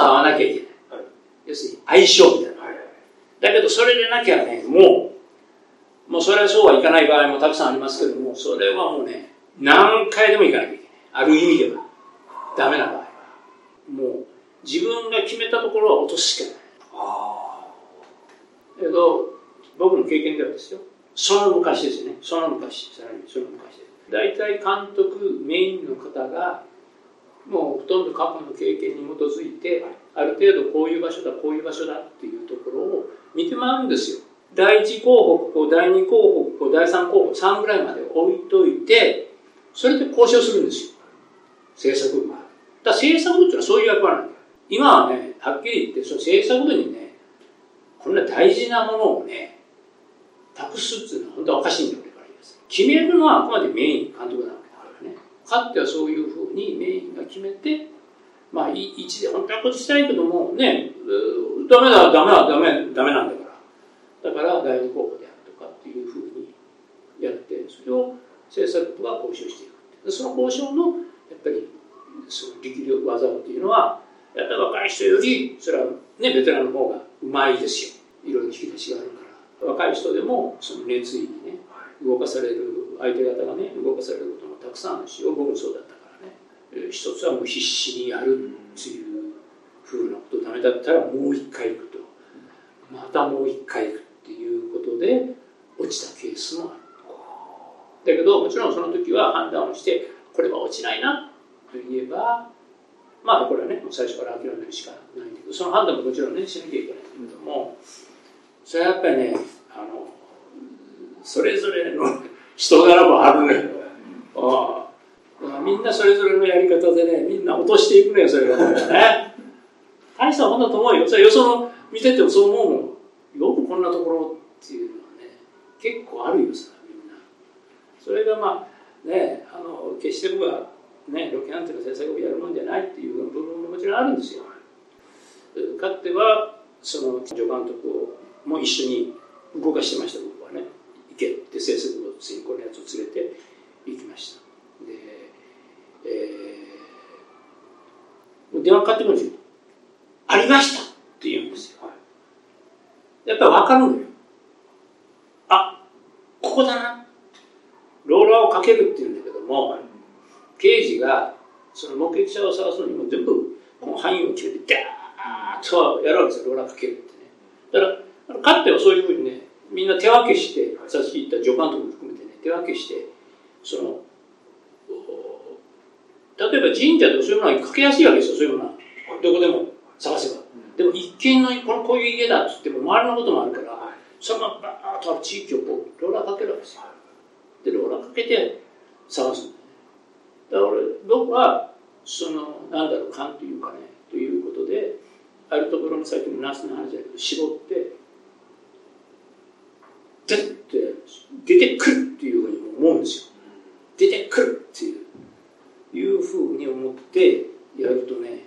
[0.00, 0.68] が一つ合わなきゃいけない、
[1.46, 2.60] 要するに相性みたいな
[3.40, 4.64] だけどそれでなきゃね。
[4.68, 5.12] も
[6.08, 11.86] うもうそれはそうはいかない場合もたくさんありますけどもそれはもうね何回でもいかなきゃいけないある意味では
[12.56, 12.96] ダメな場合。
[12.96, 13.06] は
[13.90, 14.26] もう
[14.64, 16.60] 自分が決めたところは落とすしかない
[18.78, 19.40] だけど
[19.78, 20.80] 僕の経験ではですよ。
[21.14, 22.18] その昔ですよね。
[22.20, 22.90] その昔。
[22.94, 24.10] さらにその昔です。
[24.10, 26.64] 大体監督メインの方が
[27.48, 34.18] もうほとんど過去の経験に基づいてある程度こういう場所だこういう場所だっていうところを見て回るんですよ。
[34.54, 39.32] 第一候補第二候補第三候補3ぐらいまで置いといて
[39.72, 40.90] それで交渉するんですよ。
[41.76, 42.38] 制作部は
[42.82, 44.38] だから制作部っていうのはそういう役割なんだよ。
[44.68, 47.14] 今はねはっきり言ってその制作部にね
[47.98, 49.60] こんな大事なものをね
[50.54, 52.60] 託すっていうのは本当はおかしいんだよ俺から言います。
[52.68, 54.69] 決めるのはあくまでメイン監督なわけ。
[54.69, 54.69] だ
[55.50, 57.88] かってはそういうふうにメインが決めて
[58.52, 60.90] まあ一で本当はこっちしたいけどもね
[61.68, 63.50] ダメだダメだダメダメなんだか
[64.22, 64.30] ら。
[64.30, 66.54] だから第二候補であるとかっていうふうに
[67.20, 68.14] やってそれを
[68.48, 69.68] 制作部が交渉してい
[70.04, 70.88] くその交渉の
[71.30, 71.68] やっぱり
[72.28, 74.00] その力量技っていうのは
[74.34, 75.86] やっぱり若い人よりそれは
[76.18, 78.30] ねベテランの方がうまいですよ。
[78.30, 79.20] いろいろ引き出しがあるか
[79.62, 79.68] ら。
[79.72, 81.58] 若い人でもその熱意にね
[82.02, 84.39] 動かされる相手方がね動かされる
[84.70, 86.34] くさんあるし僕もそうだったからね。
[86.72, 89.32] えー一つはもう必死にやるっていう
[89.84, 91.98] ふうなことダメだったらもう一回行くと。
[92.92, 95.34] またもう一回行くっていうことで
[95.78, 96.80] 落ちたケースもある。
[98.04, 101.30] だけどもちろんその時は判断をしてこれは落ちないな
[101.70, 102.48] と言えば
[103.22, 107.76] まあこれはね最初から諦めるしかないんだけどその判断ももちろんねしなきゃいけないんだけども
[108.64, 109.36] それはやっぱりね
[109.70, 110.08] あの
[111.22, 112.04] それぞれの
[112.56, 113.79] 人柄もあるのよ。
[114.36, 115.60] ああ。
[115.64, 119.34] みんなそれぞれのやり方でねみんな落としていくのよそれがね。
[120.18, 122.80] 大したもんだと思うよそれよその見ててもそう思うもん。
[123.38, 125.38] よくこんなところっていうのはね
[125.80, 127.14] 結構あるよさみんな。
[127.98, 128.68] それがま
[129.04, 130.68] あねあの決して僕は
[131.08, 134.44] ねロケハンテの制作をやるもんじゃないっていう部分ももちろんあるんですよ。
[135.80, 139.14] かつてはその助監督をも一緒に
[139.56, 140.66] 動かしてました僕はね。
[141.10, 143.36] 行けって制作部の先行のやつを連れて
[143.86, 144.40] 行きました。
[144.86, 144.92] で、
[146.04, 149.32] えー、電話かかってくるんですよ。
[150.26, 150.86] ありましたっ
[151.20, 151.80] て言うんですよ。
[153.26, 153.98] やっぱり分かるのよ。
[155.48, 155.82] あ
[156.40, 157.06] ここだな
[158.06, 159.76] ローラーをかけるっていうんだけども
[160.58, 161.34] 刑事が
[161.74, 166.54] その目撃者を探すのにも全部この範囲を決めてダーッとやるわけですよ。
[166.54, 167.30] ローラーかけるってね。
[167.72, 167.86] だか
[168.32, 173.09] らかつてはそういうふうにねみんな手分けしてさっき言った助監督も含めてね手分けして
[173.62, 174.00] その
[176.40, 178.76] 例えば神社とかそういうものはかけやすいわけですよそういうものは。
[179.22, 179.66] どこでも
[179.98, 180.42] 探せば。
[180.76, 186.82] でも一見のこのこういう家だっつっても周りのこともあるからそのバーッと地域をこうローラーかけるわけですよ。
[187.62, 188.62] でローラーかけて
[189.06, 189.48] 探す。
[189.48, 189.60] んだよね
[190.50, 191.72] だから俺僕は
[192.06, 193.78] そのなんだろう勘というかね
[194.10, 194.96] ということで
[195.50, 197.92] あるところのさっきのナスの話だけど絞って
[200.26, 200.94] でって
[201.44, 203.29] 出てくるっていうふうに思うんですよ
[204.00, 205.00] 出てくるっていう
[205.92, 207.44] いうふうに思って
[207.78, 208.44] やるとね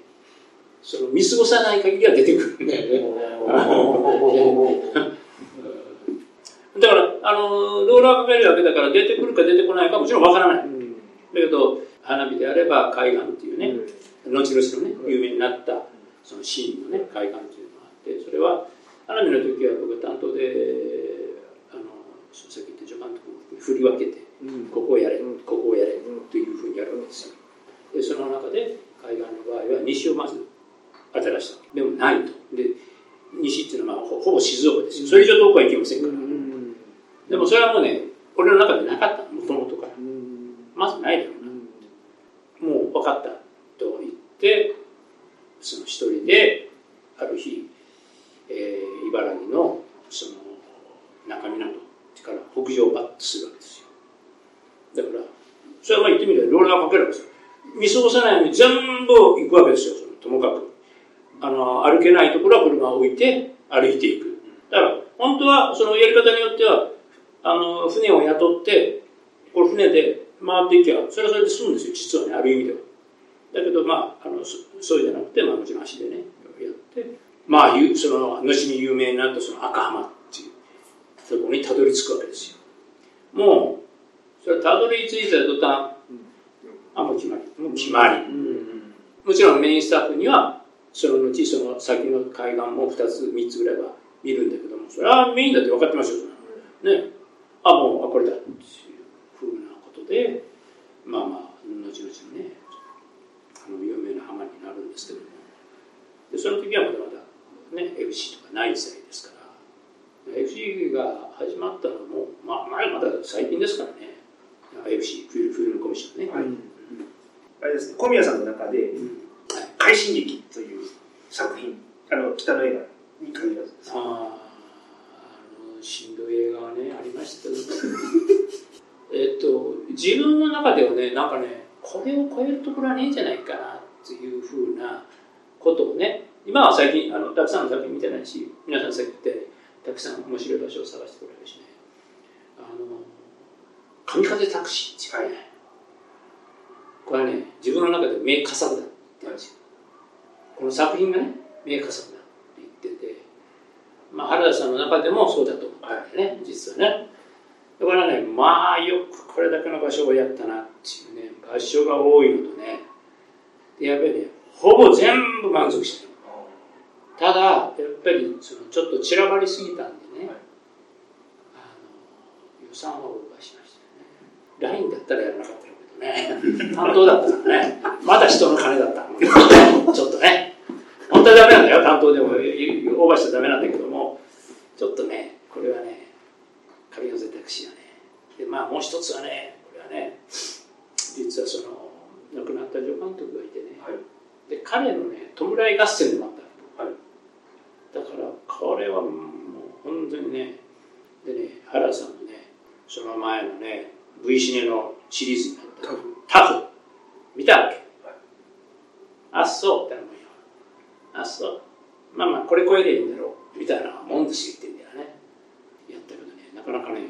[0.81, 3.13] その見過ごさない限りは出てくるんだよね。
[6.79, 10.65] だからあのローラーかけるわけだから出てくるか出てこないかもちろんわからない、だ
[11.33, 13.75] けど花火であれば海岸っていうね、
[14.25, 15.83] 後々のね有名になった
[16.23, 18.65] そのシーンのね海岸っていうのがあってそれは
[19.05, 20.41] 花火の時は僕が担当で
[21.71, 21.83] あの
[22.33, 24.22] さっき言った助監督に振り分けて、
[24.73, 25.97] ここをやれ、ここをやれ
[26.29, 27.35] というふうにやるわけですよ。
[27.93, 30.45] でその中で海岸の場合は西をまず
[31.13, 32.31] 当てらしたでもないと。
[32.55, 32.71] で
[33.41, 35.07] 西っていうのはほぼ静岡ですよ。
[35.07, 36.13] それ以上遠くは行けませんから、
[37.29, 38.01] でもそれはもうね
[38.35, 39.23] 俺の中でなかった。
[39.31, 39.91] もともとから
[40.75, 42.73] まずないだろうな。
[42.73, 43.29] もう分かった
[43.77, 44.75] と言って
[45.61, 46.69] その一人で
[47.17, 47.69] ある日、
[48.49, 50.31] えー、茨城のその
[51.27, 51.65] 中港
[52.23, 53.82] から北上バッとするわけですよ
[54.95, 55.23] だから
[55.81, 57.33] それは言ってみればローラーかけるわけですよ
[57.79, 58.69] 見過ごさないように全
[59.07, 60.73] 部行くわけですよともかく
[61.41, 64.39] あの歩けないところは車を置いて歩いていく。
[64.69, 66.89] だから、本当はそのやり方によっては、
[67.43, 69.03] あの、船を雇って、
[69.53, 72.79] これ船で回っていけば、それはそれで済むんですよ、実はね、ある意味では。
[73.53, 76.17] だけど、まあ、あのそうじゃなくて、まあ、もちろん足でね、
[76.61, 77.05] やって、
[77.47, 80.51] まあ、その、後に有名になったその赤浜っていう、
[81.17, 82.57] そこにたどり着くわけですよ。
[83.33, 83.82] もう、
[84.43, 85.93] それたどり着いた途端、
[86.95, 87.43] あ、もう決まり。
[87.75, 88.25] 決まり。
[89.23, 90.61] もちろんメインスタッフには、
[90.91, 96.25] その後、その先の海岸も2つ、3つぐらいは見るんだけども、それはメインだって分かってますよ。
[96.83, 97.11] ね。
[97.63, 98.33] あ、もう、あ、これだ。
[98.33, 98.57] っていう
[99.39, 100.43] ふうなことで、
[101.05, 102.51] まあまあ、後々ね、
[103.65, 105.25] あの有名な浜になるんですけども、
[106.31, 109.39] でその時はまだまだ、ね、FC とかない時代ですか
[110.27, 114.22] ら、FC が始まったのも、まあ、まだ最近ですからね、
[114.89, 116.31] FC、フィルフィルムコミッションね。
[116.31, 116.45] はい。
[117.61, 118.93] あれですね、小宮さんの中で、
[119.77, 120.81] 快進撃という
[121.29, 121.77] 作品、
[122.11, 122.79] あの、北の映画
[123.21, 127.61] に限らずです、ね、ああの、しんどい映画はね、ありましたけど、
[129.13, 135.05] えっと、自分の中ではね、なんかね、これを超えるところはねえんじゃないかなっていうふうな
[135.59, 139.47] ことをね、今は最近、あのたくさんの作品見てないし、皆さんさっき言って、
[139.85, 141.63] たくさん面白い場所を探してこられるしね、
[142.57, 143.12] あの、
[144.05, 145.49] 神風タクシーっていうね、
[147.05, 148.91] これはね、自分の中で名佳作だって
[149.21, 149.53] 言うんですよ。
[150.55, 151.31] この作品がね、
[151.65, 153.21] 名佳作だって言ってて、
[154.11, 157.07] まあ、原田さんの中でもそうだと思うんだよね、実はね。
[157.79, 162.79] だからね、まあ、よくこれだけの場所をやったなっていうね、場所が多いのとね、
[163.79, 166.13] でやっぱりね、ほぼ全部満足してる。
[167.17, 167.73] ただ、やっ
[168.03, 170.37] ぱりそのちょっと散らばりすぎたんでね、はい、
[171.55, 171.59] あ
[172.63, 174.07] の予算はオーバーしましたよね。
[174.63, 175.53] ラインだったらやらなかっ
[175.99, 176.73] たね。
[176.73, 177.81] 担当だったからね。
[178.03, 179.03] まだ人の金だった。
[179.93, 180.55] ちょっとね。
[181.11, 181.83] 本当はダメなんだよ。
[181.83, 184.19] 担当でもオーバーしちゃダメなんだけども、
[184.77, 186.07] ちょっとね、これはね、
[186.89, 187.77] 神風タクシーはね。
[188.37, 191.91] で、まあもう一つはね、これはね、実はその、
[192.33, 196.31] 亡くなった助監督がいてね、はい、で、彼のね、弔い合戦でもあっ
[196.77, 196.83] た。
[196.83, 196.93] はい、
[197.93, 199.11] だから、これはもう
[199.83, 200.55] 本当にね、
[201.25, 202.49] でね、原さんのね、
[202.87, 203.91] その前のね、
[204.25, 205.65] V シネのシリーズになっ
[206.27, 206.39] た。
[206.39, 206.63] タフ。
[207.35, 207.83] 見たわけ、
[209.31, 210.13] あっそうってなもんよ
[211.13, 211.61] あっそう。
[212.15, 213.59] まあまあこれ超えでいいんだろう。
[213.59, 215.15] みたいなもんですよ言ってんだよね。
[215.89, 216.49] やったけどね。
[216.55, 217.01] なかなかね。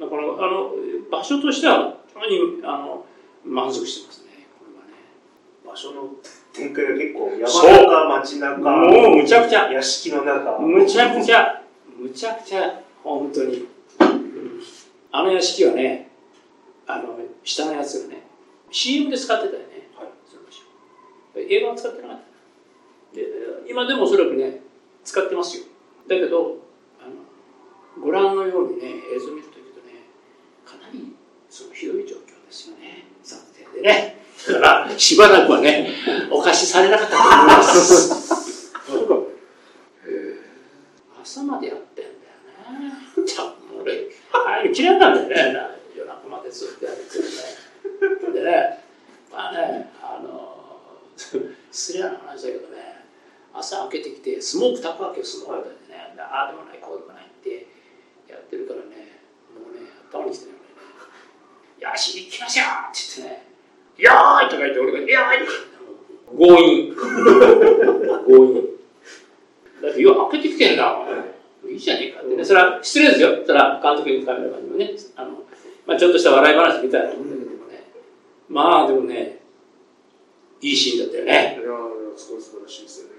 [0.00, 0.72] だからあの
[1.10, 1.96] 場所としては
[2.28, 3.06] にあの
[3.44, 4.46] 満足してますね。
[4.58, 4.94] これはね。
[5.64, 6.10] 場所の
[6.52, 9.72] 展開が結構山中街中もうむちゃくちゃ。
[9.72, 10.58] 屋敷の中。
[10.58, 11.62] むちゃくちゃ。
[11.96, 13.68] むちゃくちゃ本当に。
[15.12, 16.01] あの屋敷はね
[16.92, 18.24] あの下のやつがね
[18.70, 20.42] CM で使ってたよね、はい、その
[21.40, 22.24] 映画は使ってなかった
[23.16, 23.22] で
[23.68, 24.60] 今でもおそらくね
[25.04, 25.64] 使ってますよ。
[26.08, 26.58] だけど
[27.00, 27.14] あの
[28.04, 29.94] ご覧のようにね映像を見るというとね
[30.64, 31.16] かなり
[31.50, 33.04] そのひどい状況ですよね。
[33.22, 34.16] 撮影でね。
[34.48, 35.90] だからしばらくはね
[36.30, 38.72] お貸しされなかったと思います
[41.22, 42.10] 朝までやってんだよ
[42.80, 42.92] ね。
[43.26, 45.72] ちゃ俺、あれ嫌いなんだよね。
[46.32, 47.24] までずっとやってる
[48.32, 48.40] ね。
[48.40, 48.78] でね、
[49.30, 50.56] まあね、あの、
[51.70, 53.04] 失礼な話だけどね、
[53.52, 54.08] 朝開け
[54.70, 56.14] てきて、スモーク炊くわけよ、スモークでね。
[56.22, 57.66] ああでもない、こうでもないって
[58.30, 59.18] やってるからね、
[59.50, 60.52] もうね、頭にきてね、
[61.80, 63.42] よし、行きましょうって言ってね、
[63.98, 65.72] よーいとか言って、俺が、よーいとか
[66.38, 66.94] 強引。
[66.94, 68.62] 強引。
[69.82, 70.96] だって、よ、開けてきてんだ、
[71.66, 73.42] いいじゃねえかってね、それは失礼ですよ。
[73.44, 75.42] それは監督にカメラマンにもね、あの、
[75.86, 77.84] まあ、ちょっとした笑い話みたいなもんだけどもね、
[78.48, 79.40] まあでもね
[80.60, 81.58] いいシーンだったよね。
[81.60, 81.72] いや
[82.16, 83.11] すごい素晴らしいですよね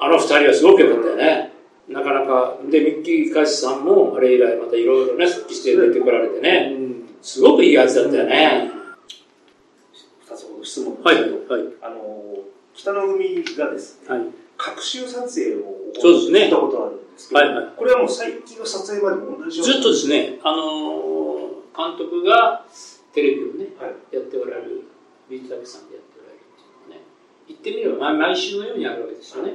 [0.00, 1.52] あの二人はすごく良かったよね、
[1.88, 2.58] なかなか。
[2.70, 6.72] でミッキー・カシさんもあれ以来またいろいろね復帰して出てこられてね、
[7.22, 8.70] すごくいいやつだったよね、
[10.28, 11.28] 二つほど質問はい、はい、
[11.82, 12.36] あの
[12.74, 14.02] 北の海がです。
[14.02, 21.24] ね、はい、隔週撮影をそうですねたことあるんですけど、はいはい、これはもう最近の撮影までも同じようずっとですねあのー
[21.74, 22.64] 監督が
[23.12, 24.86] テレビをね、はい、やっておられる
[25.28, 26.13] 美術宅さんでやって
[27.48, 29.54] 言ってみれば毎週のようにあるわけですよね、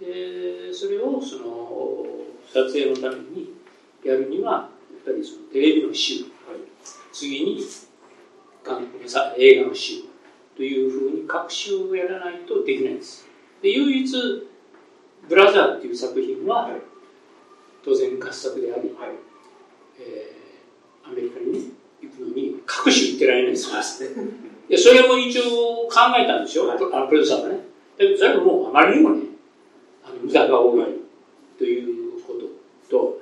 [0.00, 2.06] でそれをその
[2.52, 3.54] 撮影のために
[4.04, 4.68] やるにはやっ
[5.04, 6.30] ぱりそのテレビの週、はい、
[7.12, 7.60] 次に
[9.06, 10.02] さ映画の週
[10.56, 13.26] というふうに各週をやらないとできないんです。
[13.62, 14.12] で唯一
[15.28, 16.80] 「ブラザー」っていう作品は、はい、
[17.84, 19.10] 当然合作であり、はい、
[19.98, 20.40] えー
[21.10, 21.58] アメリカにね、
[22.00, 23.74] 行くのに、各種行ってられないんですよ。
[24.70, 27.54] でそれも一応考えたんですよ、はい、あのプロデューサーがね。
[27.98, 29.22] だけど、それももうあまりにもね、
[30.04, 31.00] あの無駄が多い。
[31.58, 32.34] というこ
[32.88, 33.20] とと。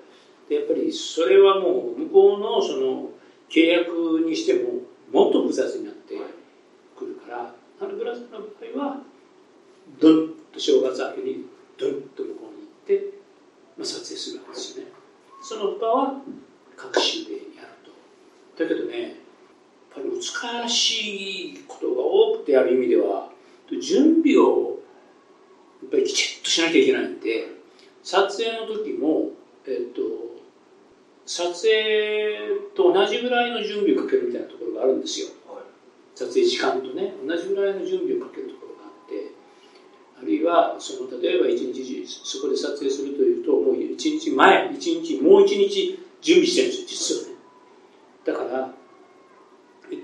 [0.49, 3.11] でやっぱりそれはもう向こうのその
[3.51, 3.91] 契約
[4.27, 4.81] にしても
[5.13, 6.15] もっと複雑になって
[6.97, 8.97] くるからあのブラジルの場合は
[10.01, 11.47] ドンと正月明けに
[11.79, 13.19] ドンと向こうに行って、
[13.77, 14.93] まあ、撮影するわけですよね。
[15.43, 16.15] その他は
[16.77, 17.69] 各州でやる
[18.57, 18.63] と。
[18.63, 19.17] だけどね
[19.99, 23.31] 難しいことが多くてある意味では
[23.81, 24.79] 準備を
[25.83, 27.47] やっぱりきちっとしなきゃいけないんで
[28.03, 29.31] 撮影の時も
[29.67, 30.29] えっと
[31.27, 35.63] 撮影と同じぐらいの準備をかけるみたいなところがあるんですよ、はい、
[36.15, 39.37] 撮影時間とね同じぐらいの準備をかけるところがあって
[40.21, 47.39] あるいはその例えば一日そこで撮影するというともう一日前一日もう一日準備してるんですよ実はね。
[48.25, 48.73] だから言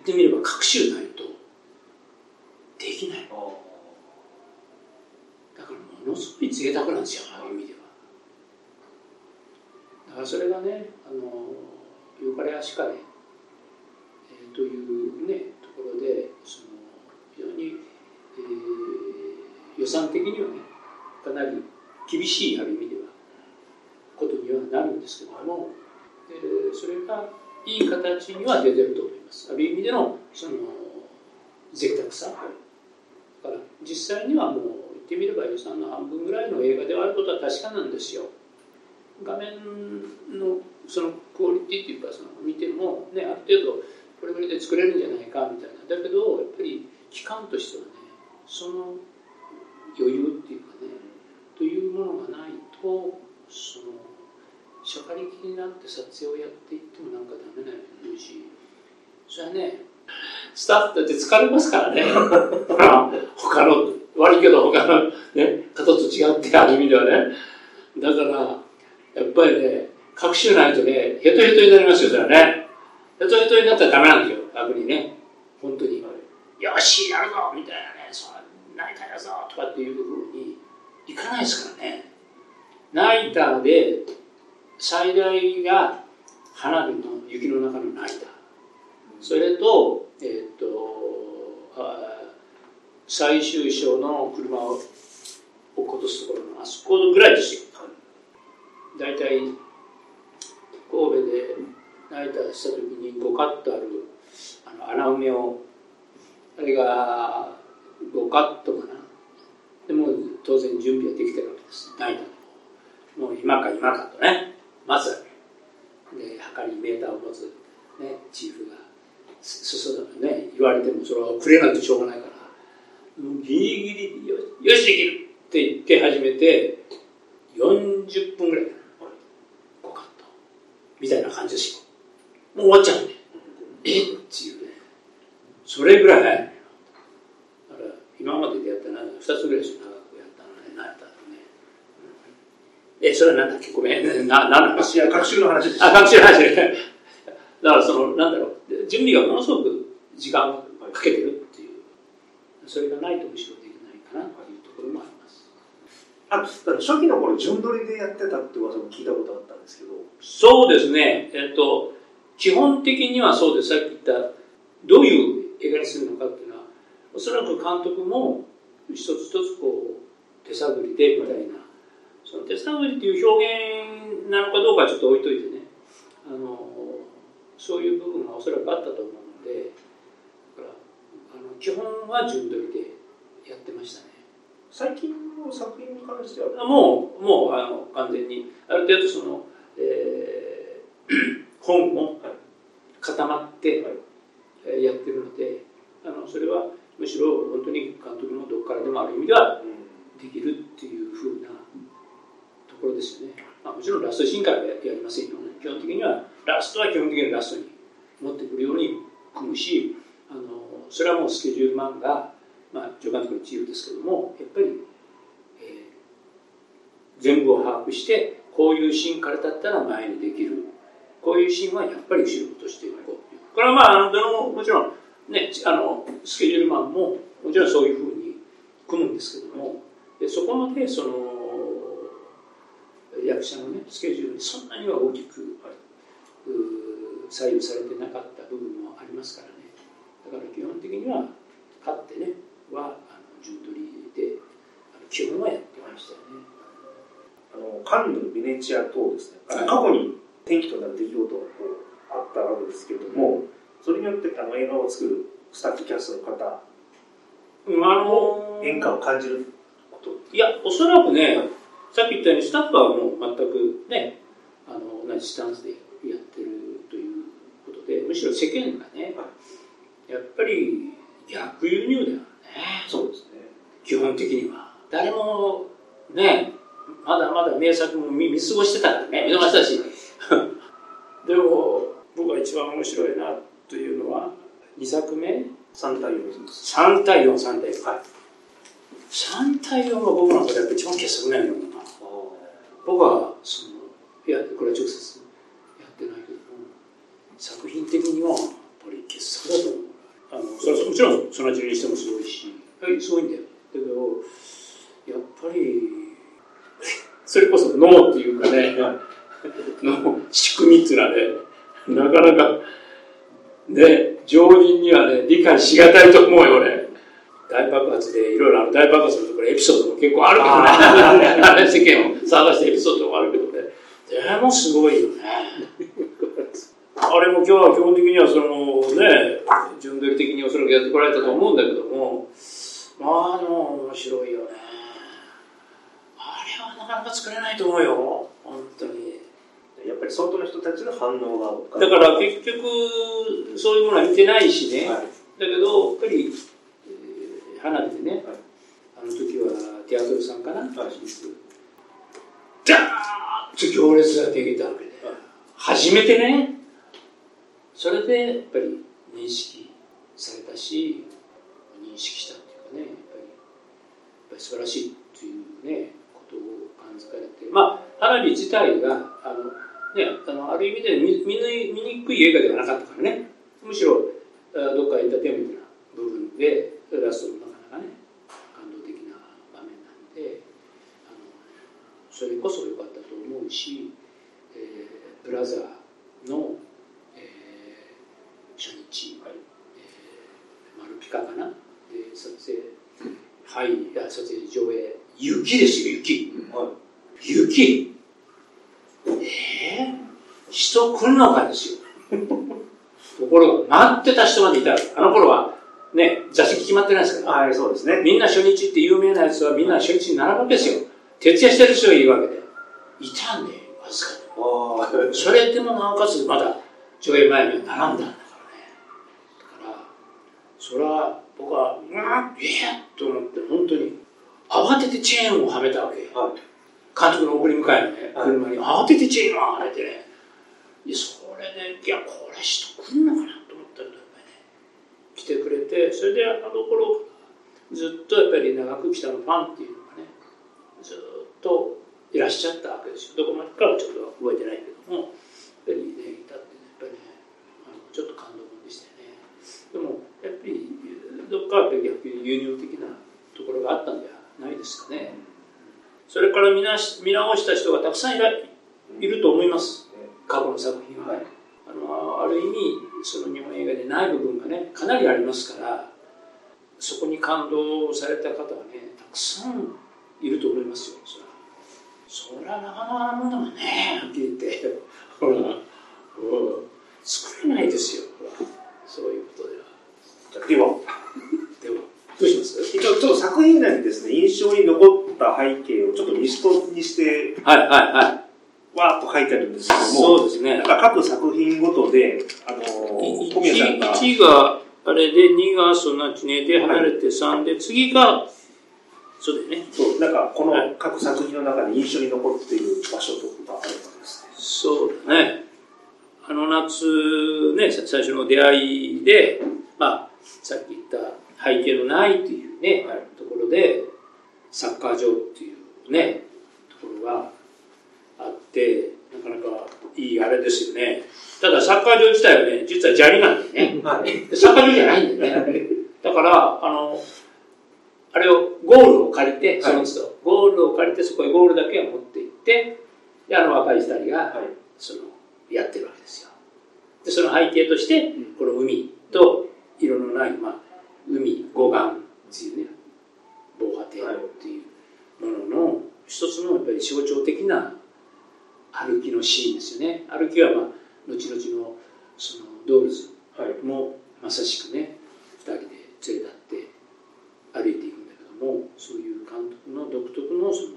[0.04, 1.24] ってみれば各種ないと
[2.78, 3.26] できない。
[5.56, 7.78] だからものすごい贅沢なんですよああいう意味では。
[10.08, 11.24] だからそれがねあの
[12.28, 16.66] よかれ足かれ、えー、というねところでその
[17.34, 20.60] 非常に、えー、予算的にはね
[21.24, 21.62] かなり
[22.10, 23.02] 厳しいある意味では
[24.16, 25.70] ことにはなるんですけども、
[26.28, 27.30] えー、それが
[27.64, 29.52] いい形には出てるとます。
[29.52, 30.52] ある意味でのその
[31.72, 32.32] 贅沢さ。
[33.44, 34.62] から実際にはもう
[34.94, 38.24] 言ってみれば予算の半分ぐらいの映画であることは確かなんですよ。
[39.22, 39.54] 画面
[40.32, 43.84] のそのクオリティっていうかその見てもねある程度
[44.18, 45.84] これぐらいで作れるんじゃないかみたいな。
[45.84, 47.90] だけどやっぱり期間としてはね
[48.48, 48.96] その
[49.98, 50.88] 余裕っていうかね
[51.56, 52.50] というものがない
[52.82, 53.92] とその
[54.82, 58.48] しゃかりきになって撮影をやっていってもなんかダメなようにし
[59.28, 59.74] それはね
[60.54, 62.04] スタッフだって疲れますからね
[63.36, 67.34] 他の悪いけど他の、ね、方と違ってある意味ではね
[67.98, 68.64] だから
[69.14, 69.88] やっぱりね、
[70.20, 72.66] 隠しないとね、ヘトヘトになりますよ、それはね。
[73.18, 75.14] ヘトヘトになったらダメなんですよ、逆にね。
[75.62, 76.02] 本当に。
[76.58, 80.58] よし、やるぞみたいなね、そう、ナイターやぞとかっていうところに
[81.06, 82.10] 行かないですからね。
[82.92, 84.00] ナイターで
[84.78, 86.04] 最大が
[86.54, 88.33] 花火の雪の中のナイター。
[89.24, 90.68] それと、えー、っと、
[93.08, 97.60] 最終章の車を落っことすところのあそこぐらいですよ。
[99.00, 99.56] 大体神
[100.90, 101.56] 戸で
[102.10, 104.04] ナイターした時に5カットある
[104.66, 105.58] あの穴埋めを
[106.58, 107.48] あれが
[108.14, 109.00] 5カットかな。
[109.88, 110.08] でも
[110.44, 111.96] 当然準備はできてるわけです。
[111.98, 114.52] ナイターもう今か今かとね。
[114.86, 115.24] まず
[116.12, 117.54] で測りメーターを持つ、
[117.98, 118.83] ね、チーフが
[120.20, 122.32] ね言われてもそれはくれないとしょうがないから
[123.42, 126.84] ギリギリよよしできるって言って始めて
[127.56, 128.74] 40分ぐらいかな
[131.00, 131.84] みたいな感じです
[132.56, 132.62] よ。
[132.62, 133.14] もう終わっちゃうね。
[133.84, 134.00] え？
[134.00, 134.72] っていうね。
[135.66, 136.38] それぐらい早い。
[136.38, 136.44] だ
[137.76, 141.44] から今まででやったのは2つぐらいしか長くやったのね、なったのね。
[143.02, 143.70] え、それはなんだっけ？
[143.72, 144.26] ごめん。
[144.26, 145.84] な、なんだいや、学習の話です。
[145.84, 146.74] あ、学習の話ね。
[147.62, 148.53] だからその、なんだろう、
[148.88, 151.74] 準備がものすごく時間をかけてるっていう。
[152.66, 155.50] それがないとむしろできないかなというところもあります。
[156.30, 161.92] あだ初期の頃順取りでやってたって噂も聞いたことあったんですけどそうですねえっと
[162.36, 164.34] 基本的にはそうですさっき言った
[164.84, 166.62] どういう映画にするのかっていうのは
[167.14, 168.42] おそらく監督も
[168.92, 170.00] 一つ一つこ
[170.44, 171.62] う手探りでみたいな
[172.24, 175.62] その手探りっていう表現なのかどうかちょっと置いといてね
[176.26, 176.58] あの
[177.58, 179.70] そういう部分がおそらくあったと思うので
[180.56, 180.74] だから
[181.38, 184.14] あの基本は順取りでやってましたね。
[184.70, 186.64] 最近の作品に関しては？
[186.66, 189.46] もうもうあの完全にある程度その、
[189.78, 191.14] えー、
[191.60, 192.20] 本も
[193.00, 193.84] 固まって
[194.64, 195.62] やってるので
[196.04, 196.66] あのそれは
[196.98, 199.60] むしろ本当に監督のどこからでもある意味では
[200.20, 203.34] できるっていうふうなところですよね、
[203.64, 207.70] まあ、もちろんラストシーンからはやりませんよ基本的にはラストは基本的にラストに
[208.22, 208.98] 持ってくるように
[209.34, 209.96] 組むし
[210.30, 210.40] あの
[210.90, 212.34] それはもうスケジュールマンが
[212.74, 214.66] まあ、助監督の自由ですけどもやっぱり、
[215.60, 220.64] えー、全部を把握してこういうシーンからだったら前にできる。
[221.22, 223.18] こういうシーンはやっぱり後ろとしていこういう。
[223.54, 224.92] これはまあどのもちろん
[225.30, 228.36] ねあのスケジュールマンももちろんそういうふうに
[228.86, 229.76] 組むんですけども
[230.20, 231.08] でそこまでその
[233.24, 235.56] 役者のねスケジュールにそんなには大きく
[237.30, 239.72] 左右されてなかった部分もありますからね。
[240.24, 241.28] だから基本的には
[241.84, 242.32] 勝ってね
[242.72, 244.38] はあの順取りで
[245.10, 246.44] 基本はやってましたよね。
[247.54, 253.44] あのカンヌ、ベネチア等ですね、過去に転機となる出来事がこうあったわけですけれども、
[253.80, 256.60] それによってあの映画を作るスタッフキャストの方、あ
[257.68, 259.52] の変化を感じる
[259.90, 261.48] こといや、おそらくね、
[261.92, 264.18] さっき言ったようにスタッフはもう全くね、
[264.66, 265.76] あの同じスタンスでや
[266.16, 267.24] ってるという
[267.64, 269.12] ことで、むしろ世間がね、
[270.08, 270.94] やっぱり
[271.28, 272.22] 逆輸入だよね。
[272.86, 273.40] そうですね。
[273.82, 274.72] 基本的には。
[274.88, 275.64] 誰も
[276.14, 276.52] ね、
[277.04, 279.80] まだまだ名作も見見過ごしてたからね、見逃したし。
[281.26, 283.36] でも、僕が一番面白いな
[283.68, 284.30] というのは、
[284.78, 286.76] 2作目？3対4です。
[286.76, 287.82] 3対4、3対4。
[287.82, 288.00] はい。
[289.10, 291.64] 3対4が僕の中でやっぱ一番傑作なんやろうな。
[292.86, 293.74] 僕は、その、
[294.24, 295.23] いや、これは直接
[297.44, 298.38] 作品的にはやっ
[298.80, 299.84] ぱり傑作だと思う。
[300.32, 303.42] あのそれはもちろん、その中にしてもすごいし、はい、すごいんだよ。
[303.42, 303.92] だけど、
[305.12, 305.82] やっぱり、
[307.26, 308.78] それこそ脳っていうかね、
[309.82, 312.60] の仕組みっていうのはね、なかなか、
[313.68, 316.88] ね、常人にはね、理解しがたいと思うよ、俺。
[317.50, 321.42] 大爆発でいろいろある大爆発のところエピソードも結構あるけどね。
[321.44, 323.52] あれ世間を騒がしてエピソードもあるけどね。
[324.08, 325.14] でもすごいよね。
[326.96, 329.40] あれも今日は基本的にはそのね、
[329.80, 332.28] 順取り的におそらくやってこられたと思うんだけども、
[333.00, 334.46] まあでも面白いよね。
[336.18, 338.28] あれはなかなか作れないと思うよ。
[338.44, 339.14] 本当に。
[339.86, 342.62] やっぱり外の人たちの反応がだから結局、
[343.58, 344.88] そういうものは見てないしね。
[344.88, 345.04] はい、だ
[345.40, 346.32] けど、やっぱり、
[346.88, 348.22] えー、花火でね、はい、
[349.02, 349.50] あの時は
[349.86, 350.90] テアトルさんかな、はい、ダーッ
[353.54, 355.16] と行列ができたわけで、はい、
[355.54, 356.53] 初めてね、
[357.74, 358.84] それでやっぱり
[359.14, 359.72] 認識
[360.16, 361.04] されたし、
[361.82, 363.38] 認識したっていうかね、やっぱり、やっ
[364.30, 366.40] ぱり素晴らしいというね、ことを
[366.78, 368.90] 感づかれて、まあ、花火自体が、
[369.24, 369.50] あの、
[369.94, 371.38] ね、あのある意味で見見
[371.72, 373.30] 見にくい映画ではなかったからね、
[373.62, 374.02] むしろ、
[374.52, 375.60] どっかエンターテインメントな
[375.96, 377.90] 部分で、ラストのなかなかね、
[378.54, 379.18] 感動的な
[379.52, 380.42] 場面なんで、
[381.06, 381.18] あの
[382.10, 383.90] それこそ良かったと思うし、
[384.54, 386.54] えー、ブラザーの、
[388.56, 389.32] 初日、はい
[389.76, 391.48] えー、マルピカかな、
[391.90, 392.58] で撮影、
[393.46, 396.32] はい、撮影上映、雪ですよ、雪。
[396.52, 396.72] は
[397.20, 397.94] い、雪
[399.06, 399.94] えー、
[400.50, 401.78] 人来るのかですよ。
[403.18, 405.54] ところが、待ってた人までいたあの頃は、
[405.92, 407.38] ね、座席決まってないですから。
[407.42, 408.02] はい、そうですね。
[408.02, 410.80] みんな初日って有名なやつはみんな初日に並ぶわけですよ。
[411.20, 412.42] 徹夜してる人がいるわけで。
[413.00, 415.14] いたんで、わずかに。
[415.14, 416.56] それでもなおかつまだ
[417.00, 418.12] 上映前には並んだ
[420.64, 421.92] それは僕は、うん、
[422.40, 424.00] ええと思って、本当に、
[424.48, 426.08] 慌ててチェーンをはめたわけ。
[426.16, 426.54] はい
[426.94, 430.06] 監督の送り迎えのね、車に慌ててチェーンをはめてね、
[430.86, 434.22] いや、それで、いや、これ人来んのかなと思ったんだよね。
[435.16, 440.06] 来てくれて、それであの頃から、ずっとやっぱり長く来たのファンっていうのがね、
[440.82, 443.26] ずっといらっしゃったわけですよ。
[443.26, 445.10] どこまでかはちょっと覚えてないけども、やっ
[445.66, 446.98] ぱりね、いたって、ね、やっぱりね、
[447.90, 449.18] ちょっと感動でしたよね。
[449.74, 450.68] でも、やっぱり、
[451.30, 452.86] どっかやっぱり逆に輸入的な
[453.36, 455.14] ところがあったんじゃないですかね。
[456.08, 459.90] それから見なし見直した人がたくさんいらいると思います、
[460.26, 461.14] 過去の作品は。
[461.14, 461.26] はい、
[461.68, 462.54] あのある意味、
[463.02, 465.90] その日本映画でない部分がね、かなりありますから、
[466.78, 469.74] そこに感動された方はね、たくさん
[470.20, 471.18] いると思いますよ、そ
[472.40, 472.56] れは。
[472.58, 474.78] なかなかなもんだもんね、はっきり言って。
[475.18, 475.56] ほ ら、
[477.02, 478.30] 作れないですよ、ほら、
[478.86, 479.53] そういうことでは。
[480.48, 480.68] では、
[481.62, 481.76] では、
[482.18, 482.76] どうします？
[482.76, 488.24] 一応、ちょっと作品内にですね、印象に残った背景をちょっとリストにして、はいはいは
[488.76, 488.78] い。
[488.78, 490.58] わーっと書いてあるんですけども、そうですね。
[490.58, 493.94] なんか各作品ごとで、あのー、小宮さんが。
[493.94, 498.28] 1があれで、2がそんな地ねで離れて3で、次が、
[499.20, 499.66] そうだよね。
[499.70, 503.20] そう、なんかこの各作品の中で印象に残っている場所と
[503.50, 504.28] かあればですね。
[504.36, 505.44] そうだね。
[506.26, 509.40] あの夏、ね、最初の出会いで、
[509.78, 513.84] まあ、さっき言った背景のないっていうね、はい、ところで、
[514.50, 515.00] サッカー場っ
[515.36, 516.22] ていうね、
[516.70, 517.30] ところが
[518.18, 521.02] あって、なかなかいいあれですよね。
[521.40, 523.80] ただサッカー場自体はね、実は砂利なんだよね。
[523.82, 525.62] はい、サッカー場じゃないんだよね。
[526.02, 527.00] だから、あの、
[528.12, 532.78] あれを、ゴールを借りて、その都度、ゴールを借りて、そこへゴールだけは持って行って、
[533.28, 534.32] で、あの若い二人が、はい、
[534.78, 535.00] その、
[535.50, 536.30] やってるわけですよ。
[537.04, 540.54] で、その背景として、この海と色のない、まあ、
[541.08, 542.70] 海、護岸っていうね、
[543.58, 547.74] 防波堤っていうものの一つのやっぱり象徴的な
[548.72, 550.04] 歩きのシーンですよね。
[550.08, 550.64] 歩きはまあ
[551.06, 551.76] 後々の
[552.16, 553.14] そのドールズ。
[553.64, 554.96] もまさしくね
[555.40, 556.70] 2人で連れ立って
[557.52, 560.68] 歩いていくんだけどもそういう監督の独特のその、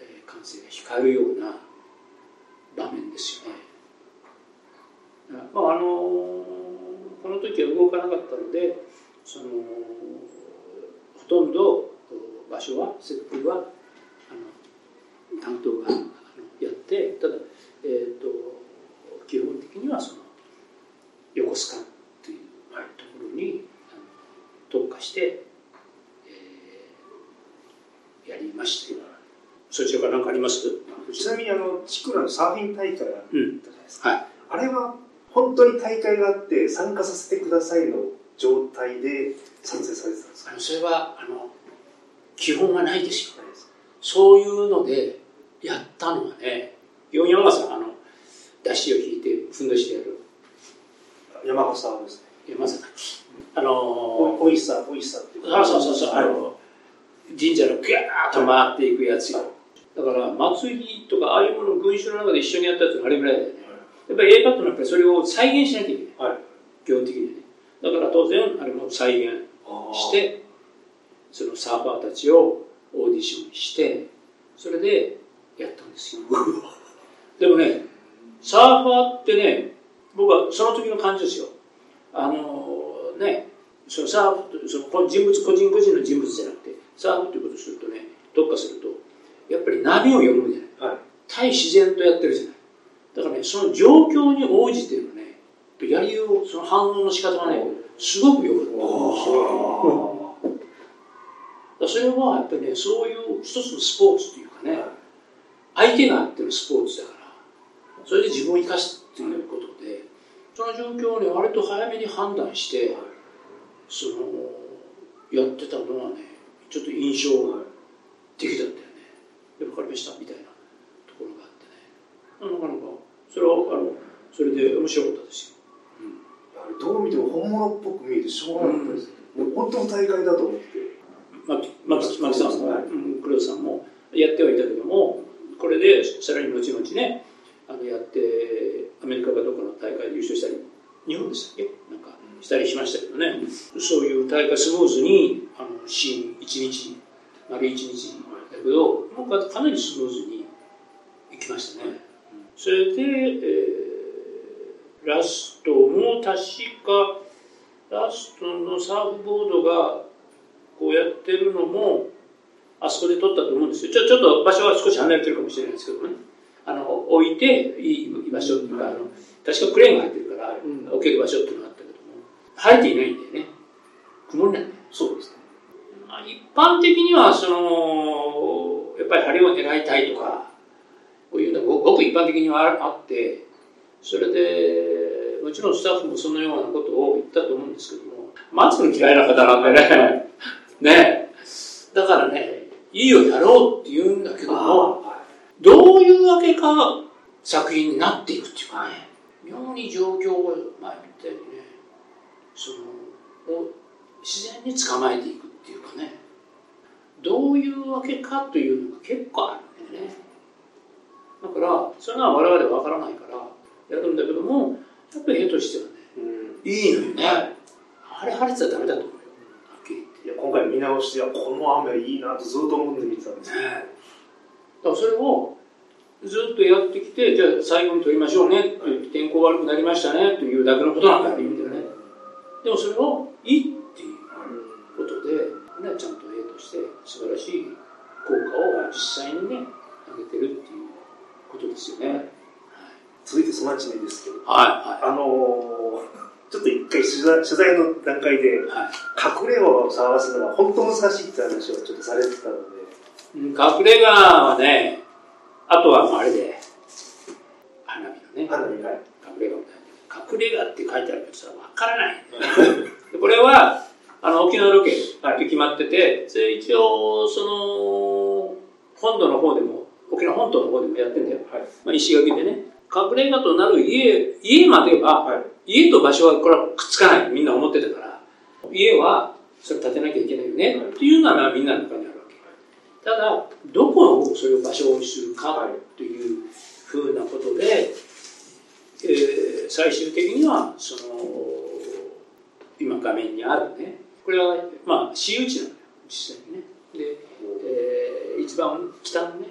[0.00, 1.56] えー、感性が光るような
[2.76, 3.58] 場面ですよね。
[5.54, 6.65] まああの
[7.26, 8.78] この時は動かなかったので
[9.24, 9.46] その
[11.18, 11.90] ほとんど
[12.48, 14.34] 場所は設定はあ
[15.34, 15.90] の担当が
[16.60, 17.34] やってただ、
[17.82, 18.28] えーと、
[19.26, 20.22] 基本的にはその
[21.34, 21.84] 横須賀
[22.22, 22.38] という
[22.96, 23.64] ところに、
[24.70, 25.42] 特化して、
[26.26, 29.02] えー、やりました
[29.68, 30.62] そちらから何かあります？
[31.12, 33.22] ちなみにあのチクラのサーフィン大会あったじゃない
[33.82, 34.16] ですか、うん。
[34.16, 34.94] はい、あれは
[35.36, 37.96] 本当に大会があって参加させてくださいの
[38.38, 40.52] 状態で撮影されてたんですか？
[40.58, 41.48] それはあの
[42.36, 43.36] 基本はないです。
[43.36, 43.44] よ
[44.00, 45.18] そういうので
[45.60, 46.74] やったのはね
[47.12, 47.88] 四山さんあの
[48.64, 50.18] 出汁を引いてふんどしでやる。
[51.44, 52.28] 山笠ですね。
[52.48, 52.86] 山笠
[53.56, 56.10] あのおいしさおいしさっていうそうそうそう。
[56.14, 56.58] あの
[57.28, 59.52] 神社のギャーッと回っていくやつよ。
[59.94, 63.48] だから祭りとかああいうものを群衆の中で一緒にやったやつのあれぐらいだよ。
[63.48, 63.52] ね、
[64.08, 66.38] やっぱり A パッドのやっぱりそれを再現しなきゃいけない、はい、
[66.84, 67.42] 基本的にね。
[67.82, 69.44] だから当然あれも再現
[69.92, 70.42] して
[71.32, 74.06] そのサーファーたちをオーディションして
[74.56, 75.18] それで
[75.58, 76.22] やったんですよ。
[77.38, 77.84] でもね
[78.40, 79.76] サーファーってね
[80.14, 81.48] 僕はその時の感じですよ。
[82.12, 83.48] あのね
[83.88, 88.88] そのサーフその人物個人個人の人物じゃなくてサーフっていうことをするとね特化すると
[89.48, 92.55] やっぱり波を読むじゃない、はい、対自然とやってるじゃない
[93.16, 95.40] だからねその状況に応じてのね
[95.80, 97.62] やりようその反応の仕方がね
[97.98, 98.64] すごくよかっ
[101.80, 104.78] たそれはやっぱりねそういう一つのスポーツというかね
[105.74, 107.16] 相手があってのスポーツだから
[108.04, 110.04] それで自分を生かすっていうことで
[110.54, 112.96] その状況をね割と早めに判断して
[113.88, 114.16] その
[115.30, 116.16] やってたのはね
[116.70, 117.30] ちょっと印象
[118.38, 118.82] 的だったよね。
[119.58, 120.42] で分かりましたみたいな
[121.06, 122.52] ところがあってね。
[122.52, 123.92] なかなかそれはあの
[124.32, 125.50] それで面白かったです。
[125.50, 125.56] よ、
[126.70, 130.86] うん、どう見ても本物っぽく見えてしょうがなかったです、うん、本当の大会だと思って。
[131.46, 131.64] 牧
[132.34, 132.84] さんも、はい、
[133.22, 135.22] 黒田さんもやってはいたけども
[135.60, 137.24] これでさらに後々ね
[137.68, 140.56] あのやってアメリカかどっかの大会で優勝したり
[141.06, 141.94] 日本でしたっけ？
[141.94, 143.46] なんかしたりしましたけどね、
[143.78, 146.96] そういう大会スムーズにあのシーン1日
[147.48, 148.16] 丸1日
[148.50, 150.46] だけどなんかかなりスムーズに
[151.30, 151.92] いきましたね、
[152.56, 156.36] それで、えー、ラストも確
[156.84, 157.20] か
[157.90, 160.02] ラストのサーフボードが
[160.78, 162.08] こうやってるのも
[162.80, 163.92] あそこで撮ったと思うんですよ。
[163.92, 166.14] ちょちょっと場所は少し離れてるかもしれないですけどね。
[166.66, 169.06] あの置いていい場所っていうか、あの
[169.44, 170.54] 確かクレーンが入ってるから、
[170.92, 171.96] 置ける場所っていうのがあったけども。
[172.56, 173.50] 生えていないんだよね。
[174.28, 175.36] 曇りなんだよそうですね。
[176.26, 180.45] 一般的にはそのやっぱり晴れを狙いたいとか
[181.66, 183.44] ごく一般的にはあって
[184.02, 190.30] それでもちろんスタッフもそのようなことを言ったと思うんですけども待つの嫌いな方なんでね。
[190.80, 191.32] ね。
[191.94, 195.02] だからねいいよやろうって言うんだけども
[195.60, 197.02] どういうわけか
[197.42, 199.08] 作品になっていくっていうかね
[199.42, 201.42] 妙に状況を前みたいにね
[202.54, 203.74] そのもう
[204.22, 206.14] 自然に捕まえていくっていうかね
[207.22, 210.25] どういうわけかというのが結構あるんだよね
[211.42, 214.78] だからそれは我々は分からないからやるんだけども
[215.14, 215.90] やっぱり絵としてはね、
[216.64, 217.56] うん、いいのよね、はい、
[218.22, 219.18] あれ晴れてたらダメだと思うよ。
[219.70, 220.28] はっきり言って。
[220.28, 225.56] いや今回見直してこの雨いいなとずっと思って見てたんですねだからそれを
[226.24, 231.82] ずっとやってきてじゃあ最後に撮りましょうねって言って天候悪くなりましたねというだけのことなんだよ意味ではね。
[232.64, 234.18] でもそれをいいっていう
[234.96, 237.76] ことで、ね、ちゃんと絵として素晴らしい
[238.26, 239.62] 効果を実際にね
[240.10, 240.75] 上げてるっていう
[241.50, 242.28] ことですよね、はい、
[243.24, 245.76] 続いてそのち目ですけど、はいはい、あのー
[246.48, 252.76] ちょっと一回取材取材の段階で、はい、隠れ家を探すのは本当難しいって話をちょっとされてたので。
[253.36, 255.00] 隠れ家はね、
[255.68, 256.54] あとはあれで、
[257.84, 259.74] 花火のね、花火が隠れ家みたい。
[259.74, 260.32] な。
[260.32, 262.24] 隠れ家って書いてあるけどさ、わからない、
[263.20, 263.84] これは、
[264.22, 268.54] あの、沖縄ロケって決まってて、はい、一応、その、
[268.96, 269.85] 本土の方でも、
[270.16, 271.38] 沖縄本島の方でもやってんだよ。
[271.52, 272.64] はい、まあ、石垣でね。
[272.94, 278.20] 隠れ家となる家、家までは、はい、家と場所はこれはくっつかないみんな思ってたから、
[278.72, 283.04] 家はそれ建てなきゃいけないよね、っていうのはみんなの中にあるわけ。
[283.04, 286.36] ただ、どこをそれを場所にするかとい。
[286.36, 286.46] う
[286.86, 287.92] ふふうなことで、
[289.04, 291.20] えー、最終的にはその
[292.78, 293.98] 今画面にあるね。
[294.24, 295.74] これはまあ私有地なのよ
[296.08, 296.62] 実際にね。
[296.94, 297.18] で、
[297.64, 299.48] えー、一番北のね、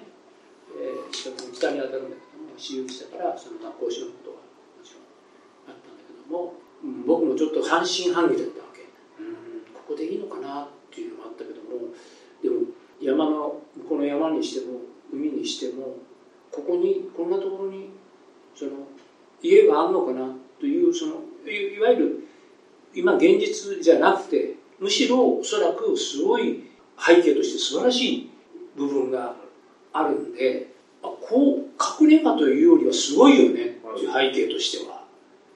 [0.76, 8.82] えー、北に当たるんだけども私有地だからそのまあ交渉のことがもちろんあったんだけども、うん、僕もちょっと半信半疑だったわけ。
[9.20, 9.72] うん。
[9.72, 11.92] ここでいいのかなっていうのもあったけども
[12.42, 14.80] でも山のこの山にしても
[15.12, 15.96] 海にしても
[16.50, 17.90] ここにこんなところに
[18.54, 18.72] その
[19.42, 21.12] 家があるのかなというその
[21.46, 22.28] いわゆる
[22.94, 26.64] 今現実じゃなくてむしろおそらくすごい
[26.98, 28.30] 背景として素晴らしい
[28.74, 29.36] 部分が
[29.98, 30.68] あるんで
[31.02, 35.04] あこう隠れ家というよりはすごいよねっていう背景としては。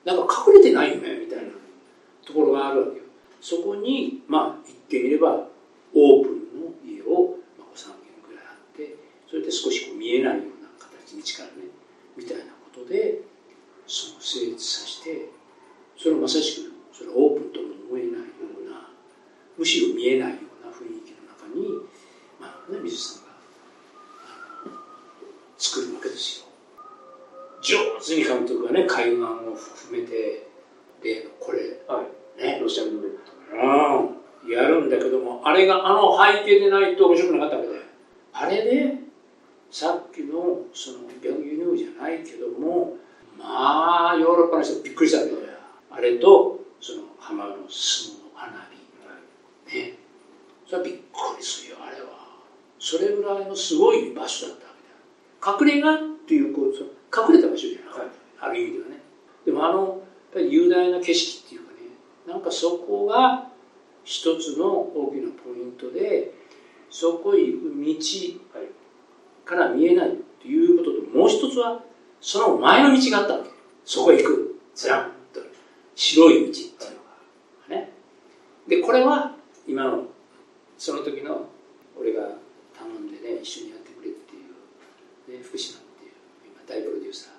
[0.05, 1.51] なんか隠れてないよねみたいな。
[2.27, 3.05] ところがあるわけよ。
[3.41, 5.49] そこにまあ言ってみれば
[5.95, 7.97] オープンの家を、まあ、3軒
[8.29, 8.97] ぐらいあって
[9.29, 11.53] それで少しこう見えないような形に近いね
[12.17, 13.23] みたいなことで
[13.87, 15.29] その成立させて
[15.99, 18.89] それをまさしくそれオープンとも思えないような
[19.59, 21.81] むしろ見えないような雰囲気の中に、
[22.41, 23.31] まあね、水さんが
[25.59, 26.47] 作るわけですよ
[27.63, 30.47] 上手に監督がね海岸を含めて
[31.03, 32.05] 例のこれ、は
[32.39, 33.11] い、ねロシア軍
[33.53, 37.83] うんやるんだけどもあれがあの背景でないと面白くなかったわけだよ
[38.33, 38.95] あれで
[39.71, 42.97] さっきのその逆輸入じゃないけども
[43.39, 45.59] まあヨーロッパの人びっくりしたけだよ
[45.91, 48.67] あれとその浜の相撲の花
[49.69, 49.95] 火ね
[50.67, 52.09] それはびっくりするよあれは
[52.79, 54.73] それぐらいのすごい場所だったわ
[55.59, 58.07] けだ隠れ家っていうこう隠れた場所じゃなかっ
[58.39, 59.01] た、ある意味ではね
[59.45, 59.99] でもあのやっ
[60.33, 61.79] ぱ雄大な景色っていうかね
[62.27, 63.50] なんかそこが
[64.05, 66.33] 一つの大きなポイントで
[66.91, 68.61] そこへ行く道
[69.45, 71.83] から見えないっていうことともう一つは
[72.21, 73.51] その前の道があったわけ。
[73.85, 74.61] そこへ行く。
[74.75, 75.41] ずらんと
[75.95, 77.93] 白い道っていうのがね。
[78.69, 79.35] でこれは
[79.67, 80.05] 今の
[80.79, 81.49] その時の
[81.99, 82.23] 俺が
[82.77, 84.39] 頼んでね一緒にやってくれってい
[85.35, 86.13] う、ね、福島っていう
[86.47, 87.31] 今大プロデューサ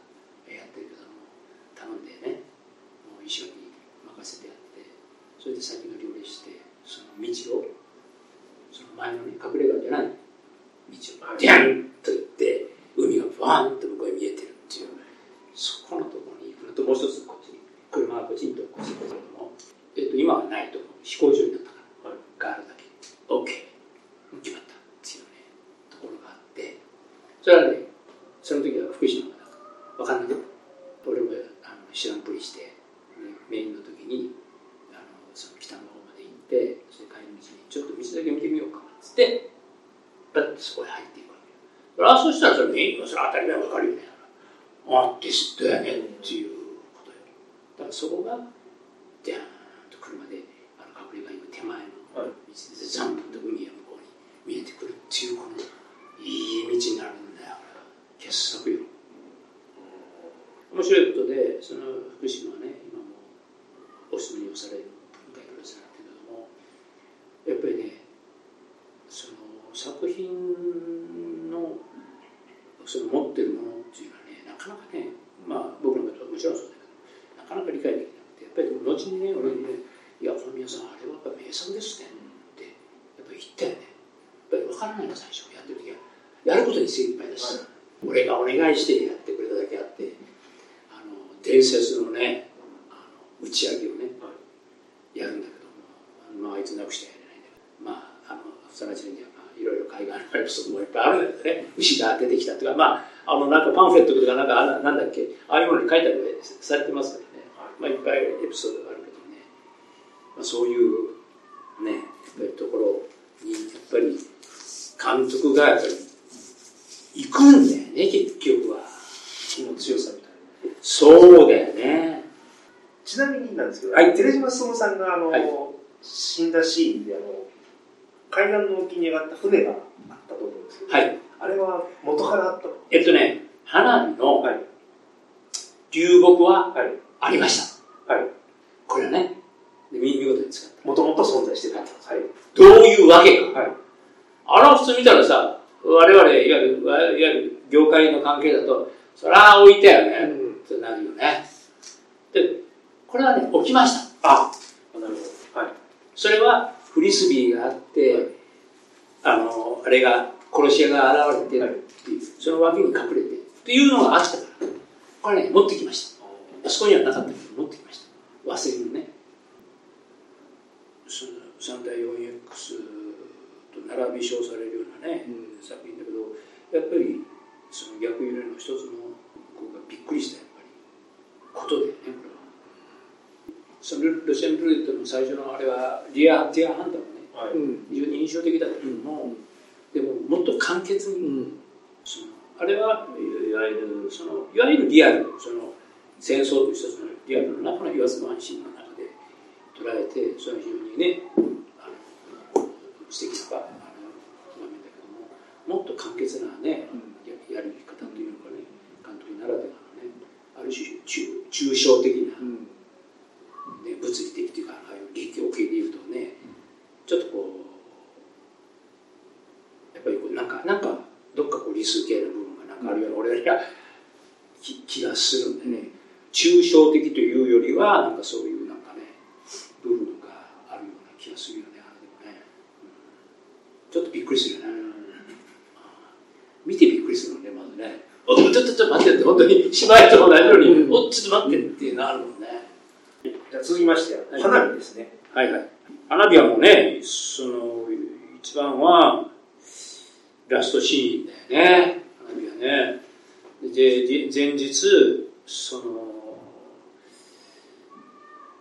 [0.48, 1.26] ーやってるけども
[1.74, 2.44] 頼んでね
[3.10, 3.74] もう一緒に
[4.06, 4.61] 任せてやって。
[5.42, 7.66] それで先が料理してその道を
[8.72, 10.08] その前のね隠れ家じゃない。
[10.08, 10.98] 道
[11.34, 12.66] をデャンと行って
[12.98, 15.02] 海がバーンと向こうへ見えてるっていう。
[15.54, 17.60] そこのところに行くのともう一つこっちに。
[17.92, 19.52] 車がこっちにとこっちにけども、
[19.98, 21.78] えっと、今はないと飛行場になったか
[22.08, 22.88] ら、があるだけ
[23.28, 23.72] OK
[24.40, 25.44] 決まったっていうね
[25.92, 26.80] ところがあって
[27.44, 27.92] それはね
[28.42, 29.44] その時は福島が
[30.00, 30.38] 分かんなかっ
[31.04, 31.36] た俺も
[31.68, 32.80] あの知らんぷりして、
[33.20, 34.32] ね、メインの時に
[34.96, 35.04] あの
[35.36, 39.52] その北の方まで行ってそれ帰り道にちょっと道だけ見てみようかっつって
[40.32, 44.12] バッとそこへ入っていくわけよあそしたらそれメインのそれ当たり前分かるよね
[44.88, 47.18] アーティストやねっていうことよ
[47.78, 48.40] だからそこが
[49.24, 49.42] ジャーン
[49.92, 50.42] と車で
[50.82, 55.58] あの隠れ家の手前の道でザンと海や向こうに見えてくるっていうこの
[56.22, 57.56] いい道になるんだよ
[58.18, 58.80] 傑作よ
[60.74, 61.82] 面白いことでその
[62.18, 63.22] 福島はね今も
[64.12, 64.90] お住まいに押される
[65.30, 66.50] 文化プロレスになってるけども
[67.46, 68.02] やっぱりね
[69.10, 71.78] その作品の
[72.86, 75.14] その持ってるものっていうのはねなかなかね
[75.48, 79.82] まあ僕のことはもちろんそうだけどなかなか理解できなくてやっぱり後にね俺にね
[80.22, 82.14] 「いや本宮さんあれはやっぱ名作ですね」
[82.56, 82.64] って
[83.18, 83.90] やっぱり言ったよね
[84.54, 85.98] やっぱり分からないの最初やってる時は
[86.44, 90.14] やることに精一杯だし、はい、俺がお願いしてやってくれただけあって
[90.90, 92.50] あの伝説のね
[92.90, 93.08] あ
[93.42, 94.34] の打ち上げをね、は
[95.14, 95.70] い、やるんだけど
[96.42, 98.38] もまああいつなくしてやれないんだけどまああ
[98.92, 101.66] の幼稚園にはいろいろ海外のエピソードもいっぱいあるんだけどね。
[101.78, 105.28] 牛が出てきたとかまああのなんかパンフレットとかなんかなんだっけ？
[105.48, 107.48] ああいうものに書いてあるされてますからね、
[107.80, 109.48] まあ、いっぱいエピソードがあるけどね、
[110.36, 111.16] まあ、そういう
[111.86, 112.04] ねやっ
[112.38, 114.20] ぱりところにやっぱり
[115.00, 115.94] 監督がやっぱり
[117.24, 118.82] 行くんだよね結局は。
[119.54, 120.78] 気の強さみたいな。
[120.82, 122.24] そうだよね。
[123.04, 125.44] ちなみになんですけど、はい、寺島進さんがあの、はい、
[126.02, 127.26] 死んだシーンであの
[128.32, 129.78] 海岸の沖に上がった船があっ
[130.28, 134.44] たと思うんですけど、はい、あれは元からあったえっとね花火の
[135.92, 136.74] 流木は
[137.20, 138.26] ありました、はい、
[138.88, 139.34] これはね
[139.92, 140.88] 見事に使った。
[140.88, 141.88] もともと存在してた、はい、
[142.56, 143.72] どういうわけか、はい、
[144.48, 151.46] あれは普通見たらさ我々いわゆるいわゆる業界の関係だとそりゃ置いたよね、うん、ってなるよね。
[152.32, 152.62] で
[153.08, 154.30] これはね起きました。
[154.30, 154.52] あ
[154.94, 155.16] なる
[155.54, 155.60] ほど。
[155.60, 155.74] はい。
[156.16, 158.36] それはフリスビーがあって、
[159.24, 161.70] あのあれが殺し屋が現れてっ
[162.06, 164.68] ていう、その脇に隠れてっていうのがあったから、
[165.22, 166.26] これね、持ってきました。
[166.68, 168.06] あそこにはなかったけど、持ってきまし
[168.46, 168.52] た。
[168.52, 169.12] 忘れるね。
[171.62, 172.82] 三体 4X
[173.70, 176.34] と並び称されるようなね、うん、作品だけど、
[176.74, 177.22] やっぱり
[177.70, 179.14] その逆揺れの一つの
[179.54, 180.66] 僕がびっくりしたやっぱり
[181.54, 182.31] ことでね、これは。
[183.82, 187.58] そのルシェン・ルーレットの最初のあれはリア・ティア・ハンターもね、はい、
[187.90, 189.38] 非常に印象的だったけども、うん、
[189.94, 191.60] でももっと簡潔に、うん、
[192.06, 192.28] その
[192.60, 195.74] あれはいわゆるそのいわゆるリアルその
[196.20, 199.10] 戦争という一つのリアルの中の言わずの安心の中で
[199.74, 201.26] 捉えてその非常にね
[201.82, 202.70] あの
[203.10, 203.82] 素敵な場面
[204.78, 206.86] だけどももっと簡潔なね、
[207.26, 208.62] ややり方というのかね
[209.02, 210.14] 監督ならではのね
[210.54, 211.02] ある種
[211.50, 212.61] 抽象的な、ね、
[214.02, 216.34] 物理的というかああいう系でいうとね
[217.06, 217.50] ちょっとこ
[219.94, 221.00] うやっぱりこうなんかなんか
[221.36, 223.60] どっかこう理数系の部分がなんかあるような俺ら
[224.88, 226.02] 気がするんでね。
[226.32, 229.02] 抽象的というよりはなんかそういうなんかね
[229.84, 232.44] 部分があるような気がするよねあれでもね、
[232.84, 234.72] うん、ちょっとびっくりするよね、
[236.66, 238.06] 見てびっくりするのねまずね。
[238.26, 242.41] おちょっとちょっと待ってって本当に芝居と同じように、おちょっと待ってっていうのあるもんね
[243.52, 245.12] じゃあ続きまして花火ですね。
[245.34, 245.68] はいはい。
[246.08, 247.86] 花火はもうねその
[248.42, 249.26] 一番は
[250.48, 252.04] ラストシーンだよね。
[252.26, 253.02] 花火はね。
[253.62, 255.84] で前日その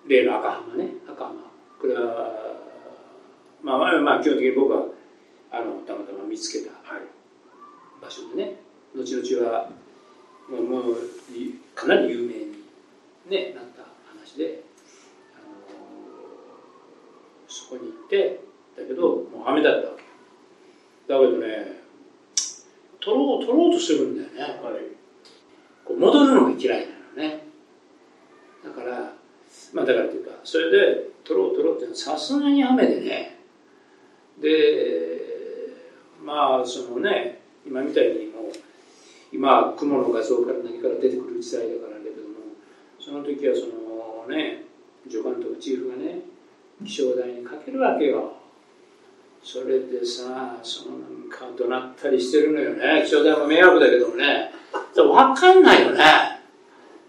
[0.09, 0.89] 例の赤浜ね。
[1.07, 1.35] 赤浜。
[1.81, 2.59] これは
[3.63, 4.87] まあまあ基本的に僕は
[5.53, 6.73] あのたまたま見つけた
[8.03, 8.57] 場所でね。
[8.97, 9.71] 後々は
[10.51, 10.97] もうもう
[11.77, 12.51] かなり有名に、
[13.29, 14.60] ね、なった話で
[18.11, 18.41] って
[18.77, 20.03] だけどもう雨だったわけ。
[21.07, 21.81] だけどね
[23.01, 24.83] 取ろう取ろうとするんだよね、はい、
[25.85, 27.47] こう戻るのが嫌いなのね。
[28.65, 29.13] だから
[29.73, 33.39] まあだからというかそれで取ろう取ろうってさすがに雨でね。
[34.41, 35.29] で
[36.23, 38.53] まあそのね今みたいにもう
[39.33, 42.29] 今雲の画像から何から出てくる時代だからだけども
[42.99, 44.65] その時はそのね
[45.09, 46.21] 助監督チーフがね
[46.85, 48.33] 気象台にかけるわけよ。
[49.43, 53.03] それでさそのなんか怒鳴ったりしてるのよね。
[53.05, 54.53] 気象台も迷惑だけどもね。
[54.95, 56.05] 分かんないよね。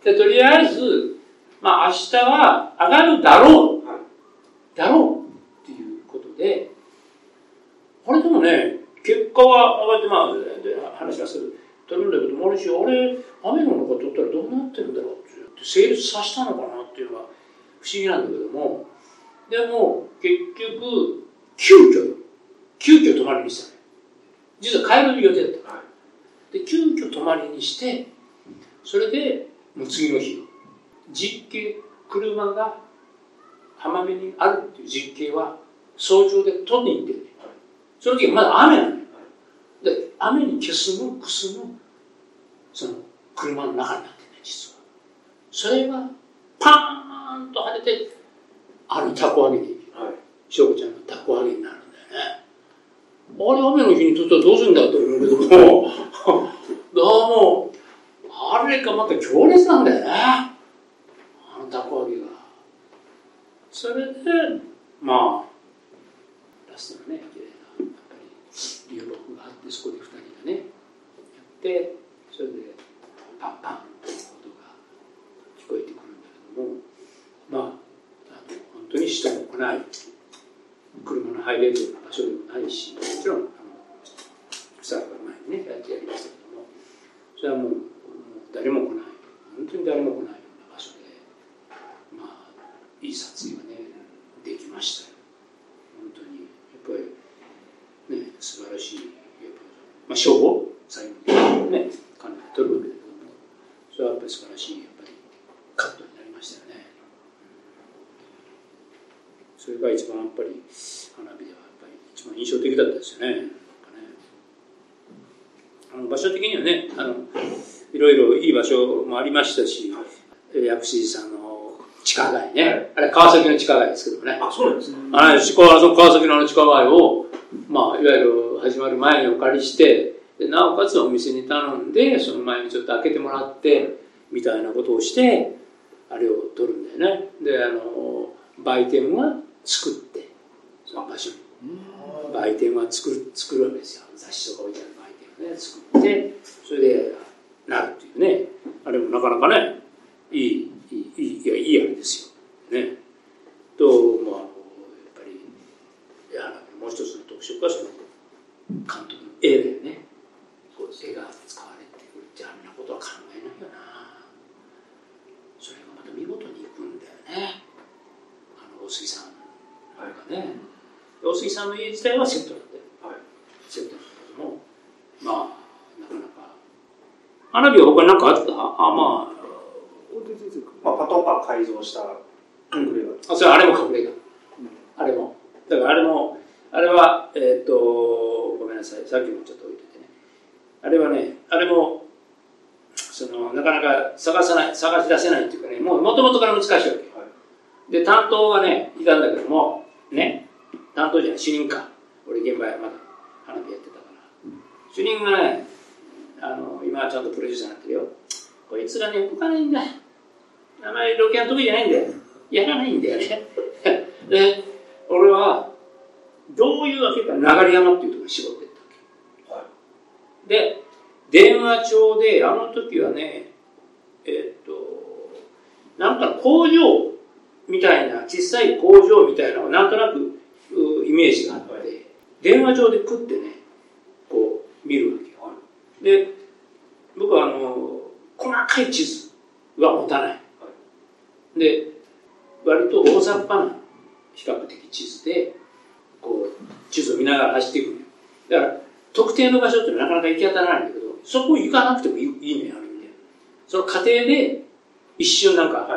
[0.03, 1.17] でとりあえず
[1.61, 3.81] まあ明日は上がるだろう、
[4.75, 6.71] だろうっていうことで
[8.05, 11.57] これでもね結果は上がってまあ話はする。
[11.91, 17.25] 取るんだけどもあるしあれ雨の中取ったらどうなってるんだろうって成立させたのかなっていうのが
[17.81, 18.85] 不思議なんだけども
[19.51, 20.33] でも結
[20.77, 22.15] 局急遽
[22.79, 23.81] 急遽泊まりにしたね
[24.61, 25.83] 実は帰る予定だった、は
[26.53, 28.07] い、で急遽泊まりにして
[28.85, 30.41] それでもう次の日
[31.11, 31.75] 実景
[32.09, 32.77] 車が
[33.77, 35.57] 浜辺にあるっていう実景は
[35.97, 37.49] 早朝で取りに行ってる、ね、はい、
[37.99, 38.99] その時はまだ雨なのよ、は
[39.81, 41.65] い、で雨に消すのくすの
[42.71, 42.93] その
[43.35, 44.79] 車の中になってるね実は。
[45.51, 46.09] それが
[46.57, 48.20] パーンと跳ねて
[48.93, 49.77] あるたこ揚げに
[50.49, 52.43] 翔子ちゃんのたこ揚げになるんだよね。
[53.39, 55.89] あれ雨の日にとったらどうするんだと思うけども。
[56.93, 57.71] どうも
[58.29, 60.11] あれがまた強烈なんだよね。
[60.11, 60.51] あ
[61.57, 62.27] のたこ揚げが。
[63.71, 64.19] それで
[65.01, 71.95] まあラストのね綺麗なやっぱり流木があってそこで二人がねやって
[72.29, 72.53] それで
[73.39, 74.75] パンパンって音が
[75.57, 76.90] 聞こえてくるんだけども
[78.91, 79.81] 当に人も来ない。
[81.05, 83.47] 車の入れるような場所でもないしもちろんあの
[84.81, 86.67] スタッフが前にねやってやりましたけども
[87.39, 87.73] それはもう
[88.53, 89.05] 誰も来ない。
[89.55, 90.35] 本当に誰も来ない。
[90.35, 90.97] ような場所で
[92.11, 92.51] まあ
[93.01, 93.87] いい撮影がね
[94.43, 95.15] できましたよ。
[96.01, 96.91] 本当にやっぱ
[98.11, 99.05] りね素晴らしいやっ
[99.55, 101.11] ぱまあ賞を最後
[101.65, 101.87] にね
[102.19, 103.31] かなり取るわけだけども
[103.95, 105.15] それはやっぱり素晴らしいやっぱり
[105.77, 106.91] カットになりましたよね
[109.63, 110.59] それが一番やっぱり
[111.15, 113.41] 花火ではやっぱり一番印象的だったですよね。
[113.41, 113.47] ね。
[115.93, 117.13] あの場所的にはねあの
[117.93, 119.93] いろいろいい場所もありましたし
[120.51, 124.39] 薬師寺さんの地下街ね、あれ川崎の地下街ですけどね。
[124.41, 127.27] あそうなんですねあれ川崎の地下街を、
[127.69, 134.01] まあ、いわゆる始まる前にお借りしてでなおかつお店に頼んでその前にちょっと開けてもらって
[134.31, 135.55] みたいなことをして
[136.09, 137.29] あれを取るんだよね。
[137.43, 140.29] であの売店は作って
[140.85, 141.37] その場所に。
[142.33, 144.05] 売店は作る作るわけですよ。
[144.15, 146.39] 雑誌とか置いてある売店をね作って。
[146.65, 147.15] それで
[147.67, 148.47] なるいうね。
[148.83, 149.79] あれもなかなかね
[150.31, 152.33] いいいいいいいやいいあれです
[152.71, 152.79] よ。
[152.79, 152.97] ね。
[153.77, 153.85] と
[154.25, 154.49] まあやっ
[155.13, 156.49] ぱりいや
[156.79, 157.89] もう一つの特色はその
[158.89, 160.05] 監督の絵だよね。
[160.75, 163.05] こう絵が使われてくるってあんなことは考
[163.37, 164.25] えないよな。
[165.59, 167.61] それがまた見事にいくんだよね。
[168.57, 169.20] あの大杉さん
[170.31, 170.55] ね。
[171.23, 173.15] 大杉さんの家自体はセットなんだよ、はい、
[173.69, 174.57] セットなんだけども。
[175.21, 175.35] まあ
[176.01, 176.55] なかなか。
[177.51, 178.51] 花火は他に何かあった？
[178.51, 179.31] あまあ。
[180.83, 182.01] まあ、パトカー改造した。
[182.73, 184.09] 隠れ家、あそれあれも隠れ家、
[184.97, 185.35] あれも。
[185.69, 186.37] だからあれも
[186.71, 189.05] あれはえっ、ー、とごめんなさい。
[189.07, 190.05] さっきもちょっと置いててね。
[190.81, 192.05] あれはねあれも
[192.95, 195.79] そのなかなか探さない探し出せないっていうかね。
[195.79, 196.93] もうもともとから難しいわけ、は
[197.89, 199.80] い、で担当がねいたんだけども
[200.11, 200.47] ね。
[200.95, 201.89] 担当じゃない主任か。
[202.27, 202.77] 俺現場まだ
[203.45, 204.51] 花火やってたから。
[204.93, 205.67] 主任がね
[206.41, 208.07] あの今はちゃんとプロデューサーになってるよ。
[208.69, 209.71] こいつがね動かないん。
[209.71, 212.13] だあまりロケは得意じゃないんだよ。
[212.49, 213.47] やらないんだよね。
[214.29, 214.63] で
[215.09, 215.71] 俺は
[216.51, 218.67] どういうわけか流山っていうところに絞ってっ
[219.47, 219.65] たわ
[220.47, 220.83] け、はい、で
[221.29, 223.51] 電話帳であの時はね
[224.25, 224.71] えっ、と
[225.97, 227.11] なんか工場
[227.71, 230.39] みたいな小さい工場みたいなのをなんとなく
[231.07, 232.07] イメージがあって、
[232.41, 233.55] 電話帳で食ってね
[234.29, 235.37] こう見るわけよ、
[236.01, 236.33] で
[237.17, 238.01] 僕はあの
[238.37, 239.31] 細かい地図
[239.77, 240.39] は持たない、
[241.57, 241.87] で
[242.65, 243.75] 割と大雑把な
[244.33, 245.55] 比較的地図で
[246.21, 248.05] こう地図を見ながら走っていく
[248.49, 248.81] だから
[249.13, 253.07] 特定の場所ってなかなか行き当たらないんだけどそこ行かなくてもいいいいねあるんで。
[253.67, 254.63] その過程で
[255.17, 255.87] 一瞬なんか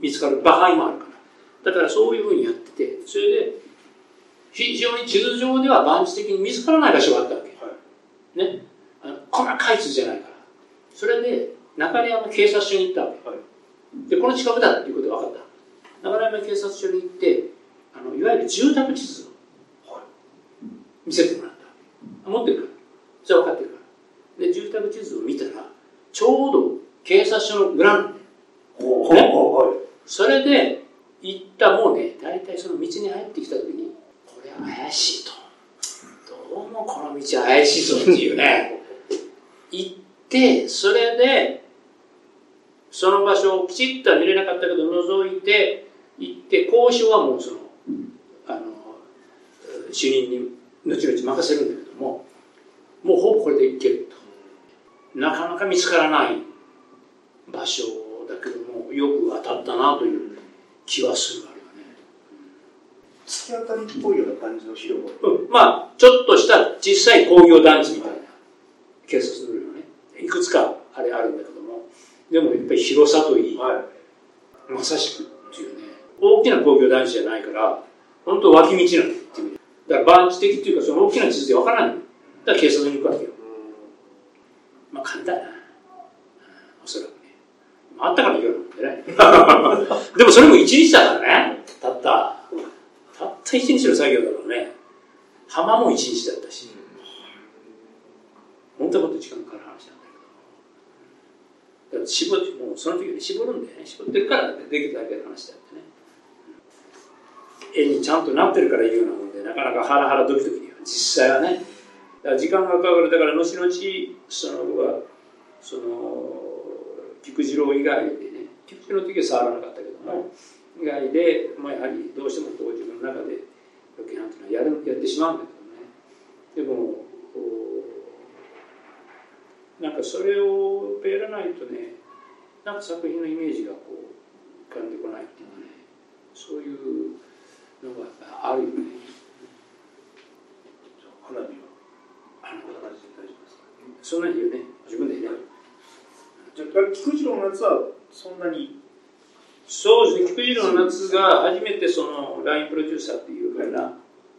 [0.00, 1.07] 見つかる場合もあるから。
[1.64, 3.52] だからそういうふうにやっててそれで
[4.52, 8.64] 非常に地図上では番地的に見つからない場所があったわけ、はい、ね。
[9.02, 10.34] あの細かい地図じゃないから。
[10.94, 13.38] それで流山警察署に行ったわけ、はい、
[14.08, 15.42] でこの近くだっていうことが分かっ
[16.02, 16.08] た。
[16.08, 17.44] 流山警察署に行って
[17.94, 19.26] あのいわゆる住宅地図を
[21.06, 21.52] 見せてもらっ
[22.24, 22.62] た持ってる。
[22.62, 22.68] から
[23.24, 23.70] それは分かってる。
[23.70, 23.76] か
[24.40, 25.50] らで住宅地図を見たら
[26.12, 26.72] ちょうど
[27.04, 28.14] 警察署のグラン
[28.80, 29.32] ド、ね、
[30.04, 30.84] それで
[31.20, 33.92] 行ったもうね大体その道に入ってきた時に
[34.26, 35.32] これ怪しいと。
[36.54, 38.80] どうもこの道怪しいぞっていうね。
[39.70, 39.94] 行っ
[40.28, 41.64] てそれで
[42.90, 45.88] その場所をきちっとは見れなかったけど覗いて
[46.18, 47.58] 行って交渉はもうその
[48.46, 48.60] あの
[49.92, 50.38] 主任に
[50.86, 52.24] 後々任せるんだけども
[53.02, 55.18] もうほぼこれでいけると。
[55.18, 56.36] なかなか見つからない
[57.48, 57.82] 場所
[58.28, 60.27] だけどもよく当たったなという。
[60.88, 61.96] 気はするあれはね。
[63.26, 68.16] 突き当たりっぽいような感じの広場、うん、まあちょっとした小さい工業団地みたいな。
[69.06, 69.84] 警察のよね。
[70.18, 71.82] いくつかあれあるんだけども。
[72.30, 73.84] でもやっぱり広さといい、は
[74.70, 75.88] い、まさしくっていうね。
[76.20, 77.82] 大きな工業団地じゃないから
[78.24, 79.58] 本当脇道なんだっていう。
[79.88, 81.96] だから番地的っていうかその大きな地図でわからない。
[81.96, 82.00] だ
[82.46, 83.30] から警察に行くわけよ。
[84.90, 85.42] まあ簡単な。
[86.82, 87.36] おそらくね。
[87.98, 88.58] あったから言うの。
[88.58, 91.64] ででもそれも一日だからね。
[91.80, 92.36] たった
[93.18, 94.72] たった一日の作業だからね。
[95.48, 96.68] 浜も一日だったし、
[98.78, 100.06] 本当はもっと時間かかる話なんだ
[101.90, 101.98] けど。
[101.98, 102.42] だから絞も
[102.74, 103.86] うその時に絞るんだよね。
[103.86, 105.82] 絞ってるからできただけの話だってね。
[107.74, 111.64] 絵にちゃんとなってるから言うようなもんでなかなかハラハラドキドキには実際はね。
[112.22, 113.10] だから時間がかかる。
[113.10, 113.68] だから後々
[114.28, 115.00] その僕は
[115.60, 115.82] その
[117.22, 118.27] 菊次郎以外で
[118.74, 120.32] の時は触らなかったけども、
[120.80, 123.38] 以外で、まあ、やはりどうしてもこう自分の中で
[123.98, 125.44] ロケハンっていうのはやるやってしまうんだ
[126.54, 127.04] けどねでも
[129.80, 131.94] なんかそれをやらないとね
[132.64, 135.66] なんか作品のイメージがこう浮かんでこないっていうかね
[136.34, 137.18] そういう
[137.82, 138.06] のが
[138.42, 138.74] あるよね。
[141.22, 141.50] 花火は
[142.42, 143.62] あの形で大丈夫ですか？
[144.02, 145.30] そんなに言うね自分で言。
[146.56, 147.82] じゃあ菊次郎の夏は
[148.12, 148.80] そんなに。
[149.66, 150.36] そうですね。
[150.36, 153.92] 菊次郎の夏が初めてその LINE プロデューサーっていうふうな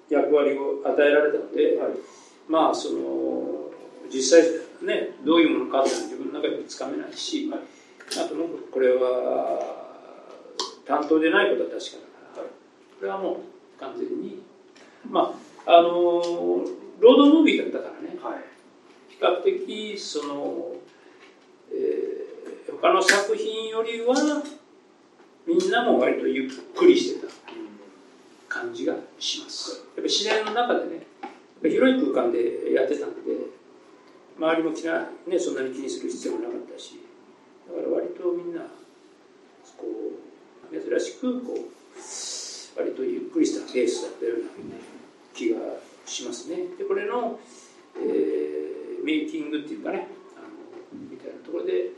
[0.09, 1.91] 役割を与えられたので、はい、
[2.47, 3.70] まあその
[4.11, 4.43] 実際
[4.82, 8.36] ねどういうものかって自分の中でもつかめないし、はい、あと
[8.72, 9.78] これは
[10.88, 11.97] 担当でないことは確か
[12.36, 12.49] だから、はい、
[12.99, 14.41] これはもう完全に
[15.07, 15.34] ま
[15.65, 18.17] ああのロードムービーだったからね、
[19.09, 20.74] 比較的その、
[21.72, 22.28] えー、
[22.72, 24.15] 他の作品よりは
[25.45, 27.34] みんなも割とゆっくりしてた
[28.47, 29.72] 感じがします。
[29.72, 31.07] やっぱ自然の中でね
[31.61, 33.15] 広い空間でやってたんで
[34.38, 36.99] 周りもきな、ね、そんなに気にする必要もなかったし
[37.67, 38.61] だから割とみんな
[39.76, 39.86] こ
[40.72, 44.45] う珍しくこう割とゆっくりしたペースだったような
[45.34, 45.57] 気が
[46.05, 46.55] しますね。
[46.78, 47.39] でこれの、
[47.97, 50.07] えー、メイキングっていうかね
[50.38, 50.47] あの
[51.09, 51.91] みたいなところで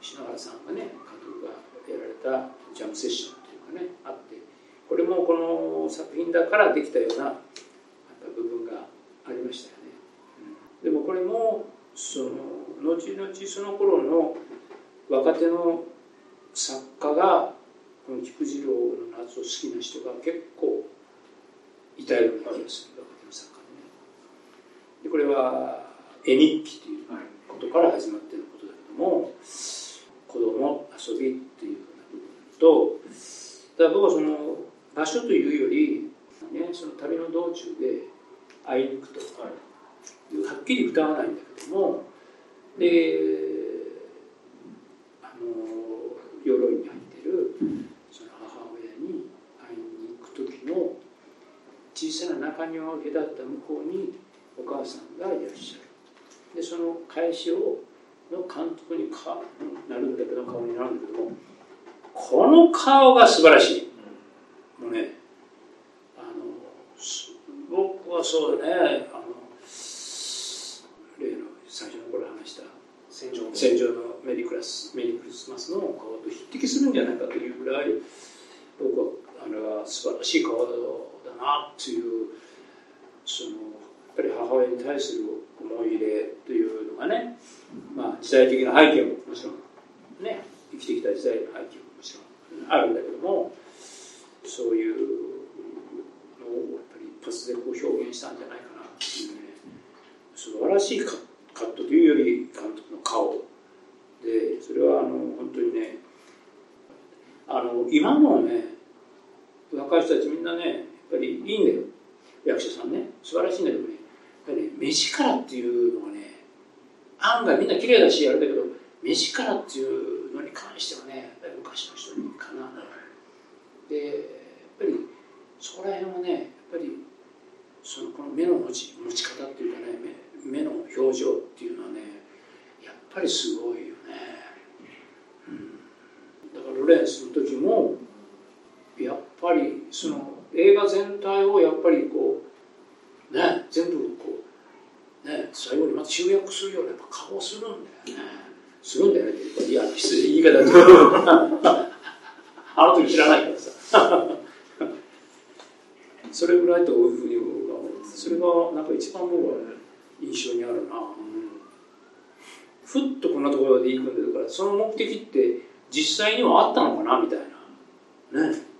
[0.00, 1.52] 篠原さんがね監督が
[1.88, 4.36] やられたジャムセッションっていうかねあって
[4.88, 5.34] これもこ
[5.84, 7.34] の作品だからできたような
[8.34, 8.86] 部分が
[9.26, 9.92] ありましたよね、
[10.82, 12.30] うん、でもこれもその
[12.82, 14.36] 後々その頃の
[15.08, 15.84] 若手の
[16.54, 17.52] 作家が
[18.06, 20.86] この菊次郎の夏を好きな人が結構
[21.96, 25.04] いたような気がする、若手の作家でね。
[25.04, 25.84] でこれは
[26.24, 27.06] 絵日記という
[27.48, 29.32] ことから始まっていることだけども
[30.30, 31.78] 子供遊びっていう
[32.12, 33.00] 部分と
[33.76, 34.58] だから僕はその
[34.94, 36.10] 場所というより、
[36.52, 38.04] ね、その旅の道中で
[38.64, 42.04] 会いに行くと、はい、はっきり歌わないんだけども
[42.78, 43.18] で
[45.22, 46.14] あの
[46.44, 47.56] 鎧に入ってる
[48.12, 49.26] その母親に
[49.58, 50.94] 会いに行く時の
[51.94, 54.14] 小さな中庭を隔った向こうに
[54.56, 55.90] お母さんがいらっしゃる。
[56.54, 57.78] でその返しを
[58.30, 59.38] の監督にか
[59.88, 61.32] なるんだけど顔になるんだけども
[62.14, 64.82] この顔が素晴らしい。
[64.82, 65.16] もうね
[66.16, 66.34] あの
[67.70, 69.08] 僕はそうだね。
[69.12, 69.24] あの
[71.18, 72.62] 例の最初の頃話した
[73.10, 77.86] 戦場戦場のメリークラスメリークリスマスの顔と匹敵するんじゃないかというぐらい
[78.78, 79.06] 僕は
[79.44, 80.66] あれは素晴らしい顔だ
[81.36, 82.28] なという
[83.24, 85.24] そのやっぱり母親に対する
[85.62, 87.38] 思い入れというのがね、
[87.94, 93.52] まあ、時代的な背景ももちろんね生きてきた時代の背景ももちろんあるんだけども
[94.44, 94.96] そういう
[96.40, 99.40] のをやっぱり一発でこう表現したんじゃないかなっていうね
[100.34, 103.34] 素晴らしいカットというより監督の顔
[104.24, 105.96] でそれはあの本当にね
[107.48, 108.64] あの今のね
[109.74, 110.76] 若い人たちみんなねやっ
[111.10, 111.82] ぱりいいんだよ。
[112.44, 113.99] 役者さんね素晴らしいんだけどね。
[114.46, 116.44] やっぱりね目力っていうのがね
[117.18, 118.62] 案外みんな綺麗だしあれだけど
[119.02, 122.70] 目力っていうのに関してはね昔の人にかな
[123.88, 124.16] でやっ
[124.78, 124.94] ぱり
[125.58, 126.90] そこら辺はねやっぱり
[127.82, 129.86] そのこの目の持ち持ち方っていうかね
[130.44, 132.00] 目目の表情っていうのはね
[132.84, 133.94] やっぱりすごいよね、
[135.48, 137.96] うん、だからロレンスの時も
[138.98, 142.49] やっぱりその映画全体をやっぱりこう
[143.30, 143.66] ね。
[143.70, 144.42] 全部こ
[145.24, 145.48] うね。
[145.52, 147.84] 最後にまた集約するようなやっぱ顔するんだよね。
[148.82, 149.32] するんだよね。
[149.68, 150.52] いや失礼言い方
[151.62, 151.90] だ
[152.76, 154.28] あの時知らないからさ。
[156.32, 157.48] それぐらいというふうに思っ
[158.02, 159.54] てそれがなんか一番僕は
[160.20, 160.94] 印象にあるな、
[162.84, 167.38] ふっとこんなところで行くんだからその目的って実際にはあったのかなみたい
[168.32, 168.48] な。
[168.48, 168.70] ね。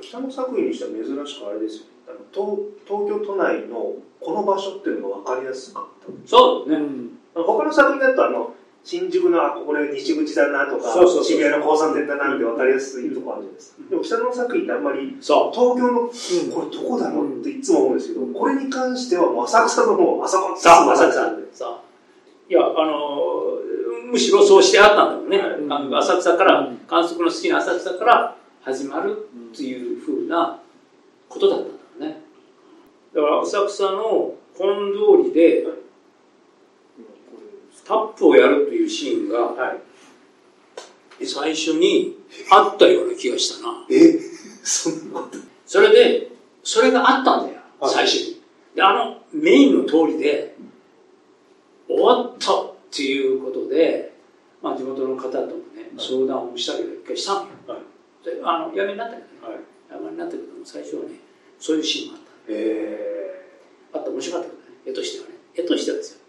[0.00, 1.99] 北の作品にしては珍しくあれですよあの
[2.32, 6.28] 東東京都内のこの場所っていうのが分かりやすかった。
[6.28, 10.92] そうね、うん、他の作品だとあの新宿のあこれ西口だなとか
[11.22, 16.08] 渋谷の交差点だなって分かりやすいとこあるじゃないですか、うん、でも北野作品ってあんまり東京の、
[16.54, 21.36] これどこだろうっていつも思うんですけど、これに関してはもう浅草のもうあそこさあ浅草。
[21.36, 21.80] でさ
[22.48, 23.60] いやあの
[24.10, 25.38] むしろそうしてあったんだろうね、
[25.68, 30.58] はい、浅草から観測の好きな浅草から始まるっていうふうな
[31.28, 32.22] ことだったね
[33.14, 35.80] だから浅草の本通りで、はい
[37.90, 42.16] タップをやるというシーンが、はい、最初に
[42.48, 43.84] あったような気がしたな。
[43.90, 44.16] え？
[44.62, 46.30] そんなことそれで、
[46.62, 48.40] それがあったんだよ、はい、最初に。
[48.76, 50.54] で、あのメインの通りで、
[51.88, 54.12] 終わったっていうことで、
[54.62, 57.46] まあ地元の方ともね、相談をしたけど、一回したのよ。
[57.66, 59.54] はい、であの、やめになったけどね。
[59.54, 61.18] はい、やめになったけども、最初はね、
[61.60, 62.52] そういうシーンもあった。
[62.52, 63.44] へえ。
[63.92, 65.34] あった面白かったけどね、絵としてはね。
[65.54, 66.19] 絵としてはですよ。